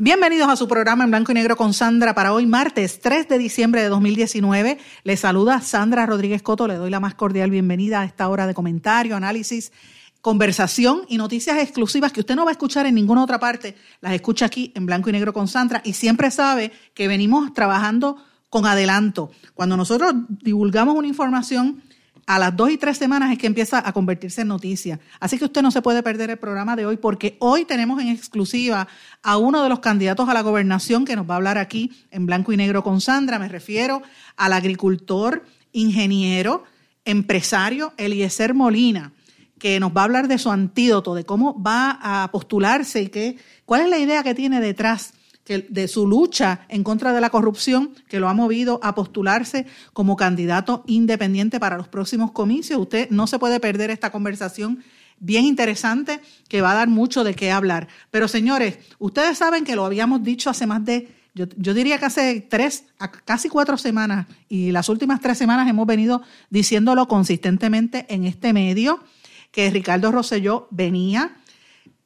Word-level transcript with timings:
Bienvenidos 0.00 0.48
a 0.48 0.54
su 0.54 0.68
programa 0.68 1.02
en 1.02 1.10
blanco 1.10 1.32
y 1.32 1.34
negro 1.34 1.56
con 1.56 1.74
Sandra 1.74 2.14
para 2.14 2.32
hoy 2.32 2.46
martes 2.46 3.00
3 3.00 3.26
de 3.26 3.36
diciembre 3.36 3.82
de 3.82 3.88
2019. 3.88 4.78
Les 5.02 5.18
saluda 5.18 5.60
Sandra 5.60 6.06
Rodríguez 6.06 6.40
Coto, 6.40 6.68
le 6.68 6.76
doy 6.76 6.88
la 6.88 7.00
más 7.00 7.16
cordial 7.16 7.50
bienvenida 7.50 8.02
a 8.02 8.04
esta 8.04 8.28
hora 8.28 8.46
de 8.46 8.54
comentario, 8.54 9.16
análisis, 9.16 9.72
conversación 10.20 11.00
y 11.08 11.16
noticias 11.16 11.58
exclusivas 11.58 12.12
que 12.12 12.20
usted 12.20 12.36
no 12.36 12.44
va 12.44 12.52
a 12.52 12.52
escuchar 12.52 12.86
en 12.86 12.94
ninguna 12.94 13.24
otra 13.24 13.40
parte. 13.40 13.74
Las 14.00 14.12
escucha 14.12 14.46
aquí 14.46 14.70
en 14.76 14.86
blanco 14.86 15.10
y 15.10 15.14
negro 15.14 15.32
con 15.32 15.48
Sandra 15.48 15.82
y 15.84 15.94
siempre 15.94 16.30
sabe 16.30 16.70
que 16.94 17.08
venimos 17.08 17.52
trabajando 17.52 18.18
con 18.50 18.66
adelanto. 18.66 19.32
Cuando 19.54 19.76
nosotros 19.76 20.14
divulgamos 20.28 20.94
una 20.94 21.08
información, 21.08 21.82
a 22.28 22.38
las 22.38 22.54
dos 22.54 22.70
y 22.70 22.76
tres 22.76 22.98
semanas 22.98 23.32
es 23.32 23.38
que 23.38 23.46
empieza 23.46 23.82
a 23.82 23.90
convertirse 23.94 24.42
en 24.42 24.48
noticia. 24.48 25.00
Así 25.18 25.38
que 25.38 25.46
usted 25.46 25.62
no 25.62 25.70
se 25.70 25.80
puede 25.80 26.02
perder 26.02 26.28
el 26.28 26.36
programa 26.36 26.76
de 26.76 26.84
hoy 26.84 26.98
porque 26.98 27.38
hoy 27.40 27.64
tenemos 27.64 28.02
en 28.02 28.08
exclusiva 28.08 28.86
a 29.22 29.38
uno 29.38 29.62
de 29.62 29.70
los 29.70 29.78
candidatos 29.78 30.28
a 30.28 30.34
la 30.34 30.42
gobernación 30.42 31.06
que 31.06 31.16
nos 31.16 31.26
va 31.26 31.32
a 31.32 31.36
hablar 31.38 31.56
aquí 31.56 31.90
en 32.10 32.26
blanco 32.26 32.52
y 32.52 32.58
negro 32.58 32.84
con 32.84 33.00
Sandra. 33.00 33.38
Me 33.38 33.48
refiero 33.48 34.02
al 34.36 34.52
agricultor, 34.52 35.46
ingeniero, 35.72 36.64
empresario 37.06 37.94
Eliezer 37.96 38.52
Molina, 38.52 39.12
que 39.58 39.80
nos 39.80 39.96
va 39.96 40.02
a 40.02 40.04
hablar 40.04 40.28
de 40.28 40.36
su 40.36 40.50
antídoto, 40.50 41.14
de 41.14 41.24
cómo 41.24 41.58
va 41.62 41.98
a 42.02 42.30
postularse 42.30 43.00
y 43.00 43.08
qué, 43.08 43.38
cuál 43.64 43.80
es 43.80 43.88
la 43.88 43.98
idea 43.98 44.22
que 44.22 44.34
tiene 44.34 44.60
detrás 44.60 45.14
de 45.48 45.88
su 45.88 46.06
lucha 46.06 46.66
en 46.68 46.84
contra 46.84 47.12
de 47.12 47.20
la 47.20 47.30
corrupción, 47.30 47.94
que 48.08 48.20
lo 48.20 48.28
ha 48.28 48.34
movido 48.34 48.80
a 48.82 48.94
postularse 48.94 49.66
como 49.92 50.16
candidato 50.16 50.84
independiente 50.86 51.58
para 51.58 51.76
los 51.76 51.88
próximos 51.88 52.32
comicios. 52.32 52.78
Usted 52.78 53.08
no 53.10 53.26
se 53.26 53.38
puede 53.38 53.58
perder 53.60 53.90
esta 53.90 54.10
conversación 54.10 54.84
bien 55.20 55.44
interesante 55.44 56.20
que 56.48 56.60
va 56.60 56.72
a 56.72 56.74
dar 56.74 56.88
mucho 56.88 57.24
de 57.24 57.34
qué 57.34 57.50
hablar. 57.50 57.88
Pero 58.10 58.28
señores, 58.28 58.78
ustedes 58.98 59.38
saben 59.38 59.64
que 59.64 59.76
lo 59.76 59.84
habíamos 59.84 60.22
dicho 60.22 60.50
hace 60.50 60.66
más 60.66 60.84
de, 60.84 61.08
yo, 61.34 61.46
yo 61.56 61.74
diría 61.74 61.98
que 61.98 62.04
hace 62.04 62.40
tres, 62.40 62.84
casi 63.24 63.48
cuatro 63.48 63.76
semanas, 63.78 64.26
y 64.48 64.70
las 64.70 64.88
últimas 64.88 65.20
tres 65.20 65.38
semanas 65.38 65.68
hemos 65.68 65.86
venido 65.86 66.22
diciéndolo 66.50 67.08
consistentemente 67.08 68.06
en 68.08 68.24
este 68.24 68.52
medio, 68.52 69.02
que 69.50 69.70
Ricardo 69.70 70.12
Rosselló 70.12 70.68
venía. 70.70 71.36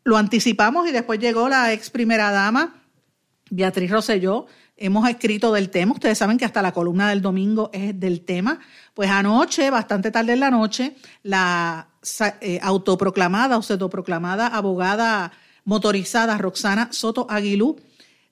Lo 0.05 0.17
anticipamos 0.17 0.89
y 0.89 0.93
después 0.93 1.19
llegó 1.19 1.49
la 1.49 1.73
ex 1.73 1.91
primera 1.91 2.31
dama 2.31 2.82
Beatriz 3.55 3.91
Rosselló, 3.91 4.47
hemos 4.79 5.07
escrito 5.07 5.53
del 5.53 5.69
tema. 5.69 5.93
Ustedes 5.93 6.17
saben 6.17 6.39
que 6.39 6.47
hasta 6.47 6.63
la 6.63 6.73
columna 6.73 7.11
del 7.11 7.21
domingo 7.21 7.69
es 7.75 8.01
del 8.01 8.23
tema. 8.23 8.61
Pues 8.95 9.11
anoche, 9.11 9.69
bastante 9.69 10.11
tarde 10.11 10.33
en 10.33 10.41
la 10.41 10.51
noche, 10.51 10.97
la 11.23 11.89
eh, 12.41 12.59
autoproclamada 12.63 13.59
o 13.59 13.63
pseudoproclamada 13.63 14.47
abogada 14.47 15.33
motorizada 15.65 16.39
Roxana 16.39 16.89
Soto 16.93 17.27
Aguilú 17.29 17.77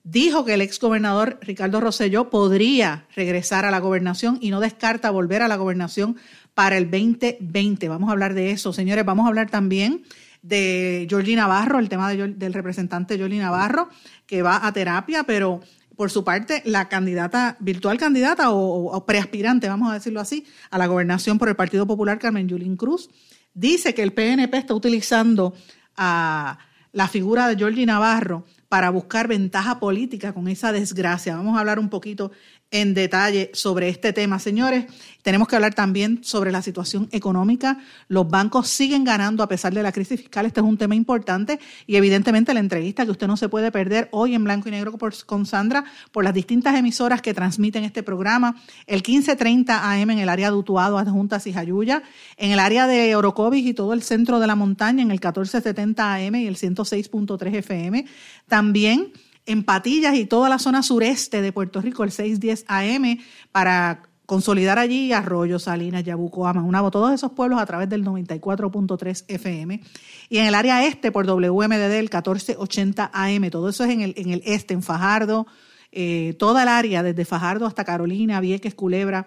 dijo 0.03 0.43
que 0.43 0.55
el 0.55 0.61
exgobernador 0.61 1.37
Ricardo 1.43 1.79
Rosselló 1.79 2.31
podría 2.31 3.05
regresar 3.15 3.65
a 3.65 3.71
la 3.71 3.79
gobernación 3.79 4.39
y 4.41 4.49
no 4.49 4.59
descarta 4.59 5.11
volver 5.11 5.43
a 5.43 5.47
la 5.47 5.55
gobernación 5.55 6.17
para 6.55 6.77
el 6.77 6.89
2020. 6.89 7.89
Vamos 7.89 8.09
a 8.09 8.13
hablar 8.13 8.33
de 8.33 8.49
eso, 8.49 8.73
señores. 8.73 9.05
Vamos 9.05 9.25
a 9.25 9.29
hablar 9.29 9.51
también 9.51 10.01
de 10.41 11.05
Georgie 11.09 11.35
Navarro, 11.35 11.79
el 11.79 11.89
tema 11.89 12.09
del 12.09 12.53
representante 12.53 13.17
Georgie 13.17 13.39
Navarro, 13.39 13.89
que 14.25 14.41
va 14.41 14.65
a 14.65 14.71
terapia, 14.71 15.23
pero 15.23 15.61
por 15.95 16.09
su 16.09 16.23
parte, 16.23 16.63
la 16.65 16.89
candidata, 16.89 17.57
virtual 17.59 17.97
candidata 17.97 18.51
o, 18.51 19.05
preaspirante, 19.05 19.69
vamos 19.69 19.91
a 19.91 19.93
decirlo 19.93 20.19
así, 20.19 20.45
a 20.71 20.77
la 20.77 20.87
gobernación 20.87 21.37
por 21.37 21.49
el 21.49 21.55
Partido 21.55 21.85
Popular, 21.85 22.17
Carmen 22.17 22.47
Yulín 22.47 22.75
Cruz, 22.75 23.09
dice 23.53 23.93
que 23.93 24.01
el 24.01 24.13
PNP 24.13 24.57
está 24.57 24.73
utilizando 24.73 25.53
a 25.95 26.57
la 26.91 27.07
figura 27.07 27.47
de 27.47 27.55
Georgie 27.55 27.85
Navarro 27.85 28.45
para 28.67 28.89
buscar 28.89 29.27
ventaja 29.27 29.79
política 29.79 30.33
con 30.33 30.47
esa 30.47 30.71
desgracia. 30.71 31.35
Vamos 31.35 31.55
a 31.55 31.59
hablar 31.59 31.77
un 31.77 31.89
poquito 31.89 32.31
en 32.71 32.93
detalle 32.93 33.51
sobre 33.53 33.89
este 33.89 34.13
tema. 34.13 34.39
Señores, 34.39 34.85
tenemos 35.21 35.47
que 35.47 35.55
hablar 35.55 35.73
también 35.73 36.23
sobre 36.23 36.51
la 36.51 36.61
situación 36.61 37.07
económica. 37.11 37.79
Los 38.07 38.29
bancos 38.29 38.69
siguen 38.69 39.03
ganando 39.03 39.43
a 39.43 39.47
pesar 39.47 39.73
de 39.73 39.83
la 39.83 39.91
crisis 39.91 40.21
fiscal. 40.21 40.45
Este 40.45 40.61
es 40.61 40.65
un 40.65 40.77
tema 40.77 40.95
importante 40.95 41.59
y 41.85 41.97
evidentemente 41.97 42.53
la 42.53 42.61
entrevista 42.61 43.05
que 43.05 43.11
usted 43.11 43.27
no 43.27 43.37
se 43.37 43.49
puede 43.49 43.71
perder 43.71 44.07
hoy 44.11 44.33
en 44.33 44.43
blanco 44.43 44.69
y 44.69 44.71
negro 44.71 44.97
con 45.25 45.45
Sandra 45.45 45.83
por 46.11 46.23
las 46.23 46.33
distintas 46.33 46.75
emisoras 46.75 47.21
que 47.21 47.33
transmiten 47.33 47.83
este 47.83 48.03
programa. 48.03 48.55
El 48.87 48.97
1530 48.97 49.91
AM 49.91 50.09
en 50.09 50.19
el 50.19 50.29
área 50.29 50.49
de 50.49 50.55
Utuado, 50.55 50.97
Adjuntas 50.97 51.45
y 51.47 51.53
Jayuya. 51.53 52.03
En 52.37 52.51
el 52.51 52.59
área 52.59 52.87
de 52.87 53.15
Orocovis 53.15 53.65
y 53.65 53.73
todo 53.73 53.93
el 53.93 54.01
centro 54.01 54.39
de 54.39 54.47
la 54.47 54.55
montaña 54.55 55.03
en 55.03 55.11
el 55.11 55.19
1470 55.19 56.15
AM 56.15 56.35
y 56.35 56.47
el 56.47 56.55
106.3 56.55 57.55
FM. 57.55 58.05
También 58.47 59.11
en 59.45 59.63
Patillas 59.63 60.15
y 60.15 60.25
toda 60.25 60.49
la 60.49 60.59
zona 60.59 60.83
sureste 60.83 61.41
de 61.41 61.51
Puerto 61.51 61.81
Rico, 61.81 62.03
el 62.03 62.11
610 62.11 62.65
AM, 62.67 63.19
para 63.51 64.03
consolidar 64.31 64.79
allí 64.79 65.11
Arroyo, 65.11 65.59
Salinas, 65.59 66.05
Yabuco, 66.05 66.47
Amaunabo, 66.47 66.89
todos 66.89 67.13
esos 67.13 67.33
pueblos 67.33 67.59
a 67.59 67.65
través 67.65 67.89
del 67.89 68.05
94.3 68.05 69.25
FM. 69.27 69.81
Y 70.29 70.37
en 70.37 70.45
el 70.45 70.55
área 70.55 70.85
este, 70.85 71.11
por 71.11 71.25
WMDD, 71.25 71.91
el 71.95 72.09
1480 72.09 73.11
AM, 73.13 73.49
todo 73.49 73.67
eso 73.67 73.83
es 73.83 73.89
en 73.89 73.99
el, 73.99 74.13
en 74.15 74.29
el 74.29 74.41
este, 74.45 74.73
en 74.73 74.83
Fajardo, 74.83 75.47
eh, 75.91 76.35
toda 76.39 76.63
el 76.63 76.69
área, 76.69 77.03
desde 77.03 77.25
Fajardo 77.25 77.65
hasta 77.65 77.83
Carolina, 77.83 78.39
Vieques, 78.39 78.73
Culebra, 78.73 79.25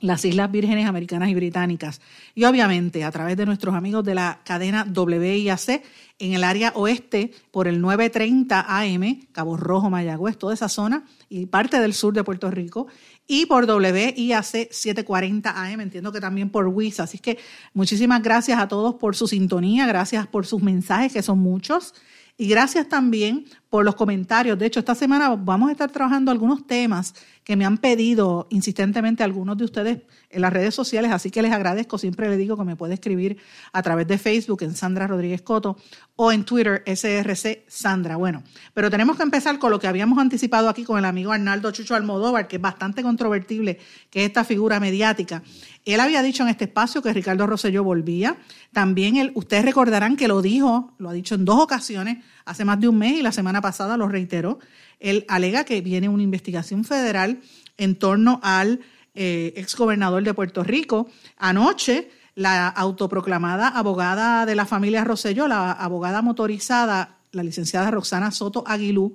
las 0.00 0.24
Islas 0.24 0.50
Vírgenes 0.50 0.86
Americanas 0.86 1.28
y 1.28 1.34
Británicas. 1.34 2.00
Y 2.34 2.44
obviamente 2.44 3.04
a 3.04 3.10
través 3.10 3.36
de 3.36 3.46
nuestros 3.46 3.74
amigos 3.74 4.04
de 4.04 4.14
la 4.14 4.40
cadena 4.44 4.84
WIAC 4.84 5.82
en 6.20 6.32
el 6.34 6.44
área 6.44 6.72
oeste 6.74 7.32
por 7.50 7.68
el 7.68 7.80
930 7.80 8.66
AM, 8.68 9.20
Cabo 9.32 9.56
Rojo, 9.56 9.90
Mayagüez, 9.90 10.36
toda 10.36 10.54
esa 10.54 10.68
zona 10.68 11.04
y 11.28 11.46
parte 11.46 11.80
del 11.80 11.94
sur 11.94 12.14
de 12.14 12.24
Puerto 12.24 12.50
Rico. 12.50 12.86
Y 13.26 13.46
por 13.46 13.64
WIAC 13.64 14.70
740 14.70 15.50
AM, 15.50 15.80
entiendo 15.80 16.12
que 16.12 16.20
también 16.20 16.50
por 16.50 16.66
WIS. 16.68 17.00
Así 17.00 17.18
que 17.18 17.38
muchísimas 17.74 18.22
gracias 18.22 18.58
a 18.58 18.68
todos 18.68 18.94
por 18.94 19.16
su 19.16 19.28
sintonía, 19.28 19.86
gracias 19.86 20.26
por 20.26 20.46
sus 20.46 20.62
mensajes, 20.62 21.12
que 21.12 21.22
son 21.22 21.38
muchos. 21.38 21.94
Y 22.40 22.46
gracias 22.46 22.88
también 22.88 23.46
por 23.70 23.84
los 23.84 23.94
comentarios. 23.94 24.58
De 24.58 24.66
hecho, 24.66 24.80
esta 24.80 24.94
semana 24.94 25.34
vamos 25.36 25.68
a 25.68 25.72
estar 25.72 25.90
trabajando 25.90 26.30
algunos 26.30 26.66
temas 26.66 27.14
que 27.44 27.56
me 27.56 27.64
han 27.64 27.78
pedido 27.78 28.46
insistentemente 28.50 29.22
algunos 29.22 29.56
de 29.56 29.64
ustedes 29.64 29.98
en 30.30 30.42
las 30.42 30.52
redes 30.52 30.74
sociales, 30.74 31.10
así 31.10 31.30
que 31.30 31.40
les 31.42 31.52
agradezco. 31.52 31.96
Siempre 31.96 32.28
les 32.28 32.38
digo 32.38 32.56
que 32.56 32.64
me 32.64 32.76
puede 32.76 32.94
escribir 32.94 33.38
a 33.72 33.82
través 33.82 34.06
de 34.06 34.18
Facebook 34.18 34.62
en 34.62 34.74
Sandra 34.74 35.06
Rodríguez 35.06 35.42
Coto 35.42 35.76
o 36.16 36.32
en 36.32 36.44
Twitter 36.44 36.82
SRC 36.84 37.64
Sandra. 37.66 38.16
Bueno, 38.16 38.42
pero 38.74 38.90
tenemos 38.90 39.16
que 39.16 39.22
empezar 39.22 39.58
con 39.58 39.70
lo 39.70 39.78
que 39.78 39.86
habíamos 39.86 40.18
anticipado 40.18 40.68
aquí 40.68 40.84
con 40.84 40.98
el 40.98 41.04
amigo 41.04 41.32
Arnaldo 41.32 41.70
Chucho 41.70 41.94
Almodóvar, 41.94 42.48
que 42.48 42.56
es 42.56 42.62
bastante 42.62 43.02
controvertible, 43.02 43.78
que 44.10 44.20
es 44.20 44.28
esta 44.28 44.44
figura 44.44 44.80
mediática. 44.80 45.42
Él 45.84 46.00
había 46.00 46.22
dicho 46.22 46.42
en 46.42 46.50
este 46.50 46.64
espacio 46.64 47.00
que 47.00 47.12
Ricardo 47.12 47.46
Rosselló 47.46 47.82
volvía. 47.82 48.36
También 48.72 49.16
él, 49.16 49.32
ustedes 49.34 49.64
recordarán 49.64 50.16
que 50.16 50.28
lo 50.28 50.42
dijo, 50.42 50.92
lo 50.98 51.08
ha 51.08 51.12
dicho 51.14 51.34
en 51.34 51.46
dos 51.46 51.60
ocasiones, 51.60 52.18
hace 52.48 52.64
más 52.64 52.80
de 52.80 52.88
un 52.88 52.98
mes 52.98 53.12
y 53.18 53.22
la 53.22 53.32
semana 53.32 53.60
pasada 53.60 53.96
lo 53.96 54.08
reiteró 54.08 54.58
él 55.00 55.24
alega 55.28 55.64
que 55.64 55.80
viene 55.80 56.08
una 56.08 56.22
investigación 56.22 56.84
federal 56.84 57.40
en 57.76 57.96
torno 57.96 58.40
al 58.42 58.80
eh, 59.14 59.52
exgobernador 59.56 60.22
de 60.22 60.34
Puerto 60.34 60.64
Rico. 60.64 61.08
Anoche, 61.36 62.10
la 62.34 62.68
autoproclamada 62.68 63.68
abogada 63.68 64.46
de 64.46 64.54
la 64.54 64.66
familia 64.66 65.04
Rosselló, 65.04 65.48
la 65.48 65.72
abogada 65.72 66.22
motorizada, 66.22 67.18
la 67.32 67.42
licenciada 67.42 67.90
Roxana 67.90 68.30
Soto 68.30 68.64
Aguilú, 68.66 69.14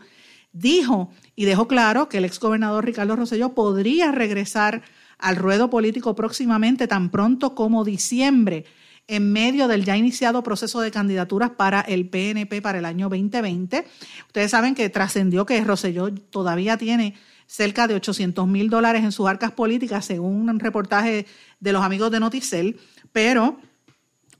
dijo 0.52 1.10
y 1.36 1.46
dejó 1.46 1.68
claro 1.68 2.10
que 2.10 2.20
el 2.20 2.26
exgobernador 2.26 2.86
Ricardo 2.86 3.16
Rosselló 3.16 3.54
podría 3.54 4.12
regresar 4.12 4.84
al 5.18 5.36
ruedo 5.36 5.70
político 5.70 6.16
próximamente, 6.16 6.88
tan 6.88 7.10
pronto 7.10 7.56
como 7.56 7.84
diciembre 7.84 8.66
en 9.08 9.32
medio 9.32 9.68
del 9.68 9.84
ya 9.84 9.98
iniciado 9.98 10.44
proceso 10.44 10.80
de 10.82 10.92
candidaturas 10.92 11.52
para 11.52 11.82
el 11.82 12.08
PNP 12.10 12.62
para 12.62 12.80
el 12.80 12.86
año 12.86 13.10
2020. 13.10 13.86
Ustedes 14.28 14.52
saben 14.52 14.76
que 14.76 14.90
trascendió 14.90 15.46
que 15.46 15.64
Roselló 15.64 16.14
todavía 16.14 16.78
tiene 16.78 17.16
cerca 17.46 17.88
de 17.88 17.96
800 17.96 18.48
mil 18.48 18.70
dólares 18.70 19.04
en 19.04 19.12
sus 19.12 19.28
arcas 19.28 19.52
políticas, 19.52 20.06
según 20.06 20.50
un 20.50 20.60
reportaje 20.60 21.26
de 21.60 21.72
los 21.74 21.84
amigos 21.84 22.12
de 22.12 22.20
Noticel, 22.20 22.80
pero 23.12 23.60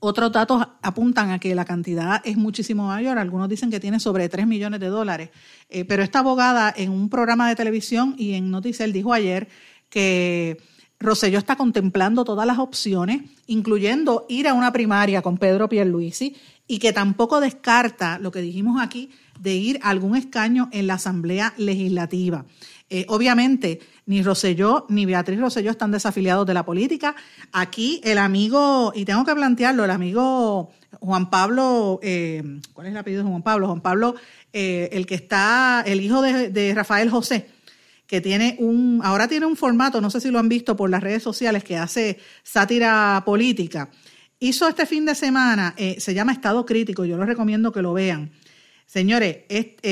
Otros 0.06 0.32
datos 0.32 0.62
apuntan 0.82 1.30
a 1.30 1.38
que 1.38 1.54
la 1.54 1.64
cantidad 1.64 2.20
es 2.26 2.36
muchísimo 2.36 2.88
mayor. 2.88 3.16
Algunos 3.18 3.48
dicen 3.48 3.70
que 3.70 3.80
tiene 3.80 3.98
sobre 3.98 4.28
3 4.28 4.46
millones 4.46 4.78
de 4.80 4.88
dólares. 4.88 5.30
Eh, 5.70 5.86
pero 5.86 6.02
esta 6.02 6.18
abogada 6.18 6.74
en 6.76 6.90
un 6.90 7.08
programa 7.08 7.48
de 7.48 7.56
televisión 7.56 8.14
y 8.18 8.34
en 8.34 8.50
Noticel 8.50 8.92
dijo 8.92 9.14
ayer 9.14 9.48
que 9.88 10.58
Roselló 11.04 11.38
está 11.38 11.56
contemplando 11.56 12.24
todas 12.24 12.46
las 12.46 12.58
opciones, 12.58 13.22
incluyendo 13.46 14.26
ir 14.28 14.48
a 14.48 14.54
una 14.54 14.72
primaria 14.72 15.22
con 15.22 15.38
Pedro 15.38 15.68
Pierluisi 15.68 16.36
y 16.66 16.78
que 16.78 16.92
tampoco 16.92 17.40
descarta 17.40 18.18
lo 18.18 18.30
que 18.30 18.40
dijimos 18.40 18.82
aquí 18.82 19.10
de 19.38 19.54
ir 19.54 19.80
a 19.82 19.90
algún 19.90 20.16
escaño 20.16 20.68
en 20.72 20.86
la 20.86 20.94
Asamblea 20.94 21.54
Legislativa. 21.56 22.46
Eh, 22.90 23.06
obviamente, 23.08 23.80
ni 24.06 24.22
Roselló 24.22 24.86
ni 24.88 25.06
Beatriz 25.06 25.40
Roselló 25.40 25.70
están 25.70 25.90
desafiliados 25.90 26.46
de 26.46 26.54
la 26.54 26.64
política. 26.64 27.14
Aquí 27.52 28.00
el 28.04 28.18
amigo, 28.18 28.92
y 28.94 29.04
tengo 29.04 29.24
que 29.24 29.34
plantearlo, 29.34 29.84
el 29.84 29.90
amigo 29.90 30.70
Juan 31.00 31.30
Pablo, 31.30 31.98
eh, 32.02 32.60
¿cuál 32.72 32.86
es 32.86 32.92
el 32.92 32.98
apellido 32.98 33.24
de 33.24 33.28
Juan 33.28 33.42
Pablo? 33.42 33.66
Juan 33.66 33.80
Pablo, 33.80 34.14
eh, 34.52 34.90
el 34.92 35.06
que 35.06 35.16
está, 35.16 35.82
el 35.86 36.00
hijo 36.00 36.22
de, 36.22 36.50
de 36.50 36.74
Rafael 36.74 37.10
José, 37.10 37.48
que 38.14 38.20
tiene 38.20 38.54
un, 38.60 39.00
ahora 39.02 39.26
tiene 39.26 39.44
un 39.44 39.56
formato, 39.56 40.00
no 40.00 40.08
sé 40.08 40.20
si 40.20 40.30
lo 40.30 40.38
han 40.38 40.48
visto 40.48 40.76
por 40.76 40.88
las 40.88 41.02
redes 41.02 41.20
sociales, 41.20 41.64
que 41.64 41.76
hace 41.76 42.20
sátira 42.44 43.20
política. 43.26 43.90
Hizo 44.38 44.68
este 44.68 44.86
fin 44.86 45.04
de 45.04 45.16
semana, 45.16 45.74
eh, 45.76 45.96
se 45.98 46.14
llama 46.14 46.30
Estado 46.30 46.64
Crítico, 46.64 47.04
yo 47.04 47.18
les 47.18 47.26
recomiendo 47.26 47.72
que 47.72 47.82
lo 47.82 47.92
vean. 47.92 48.30
Señores, 48.86 49.38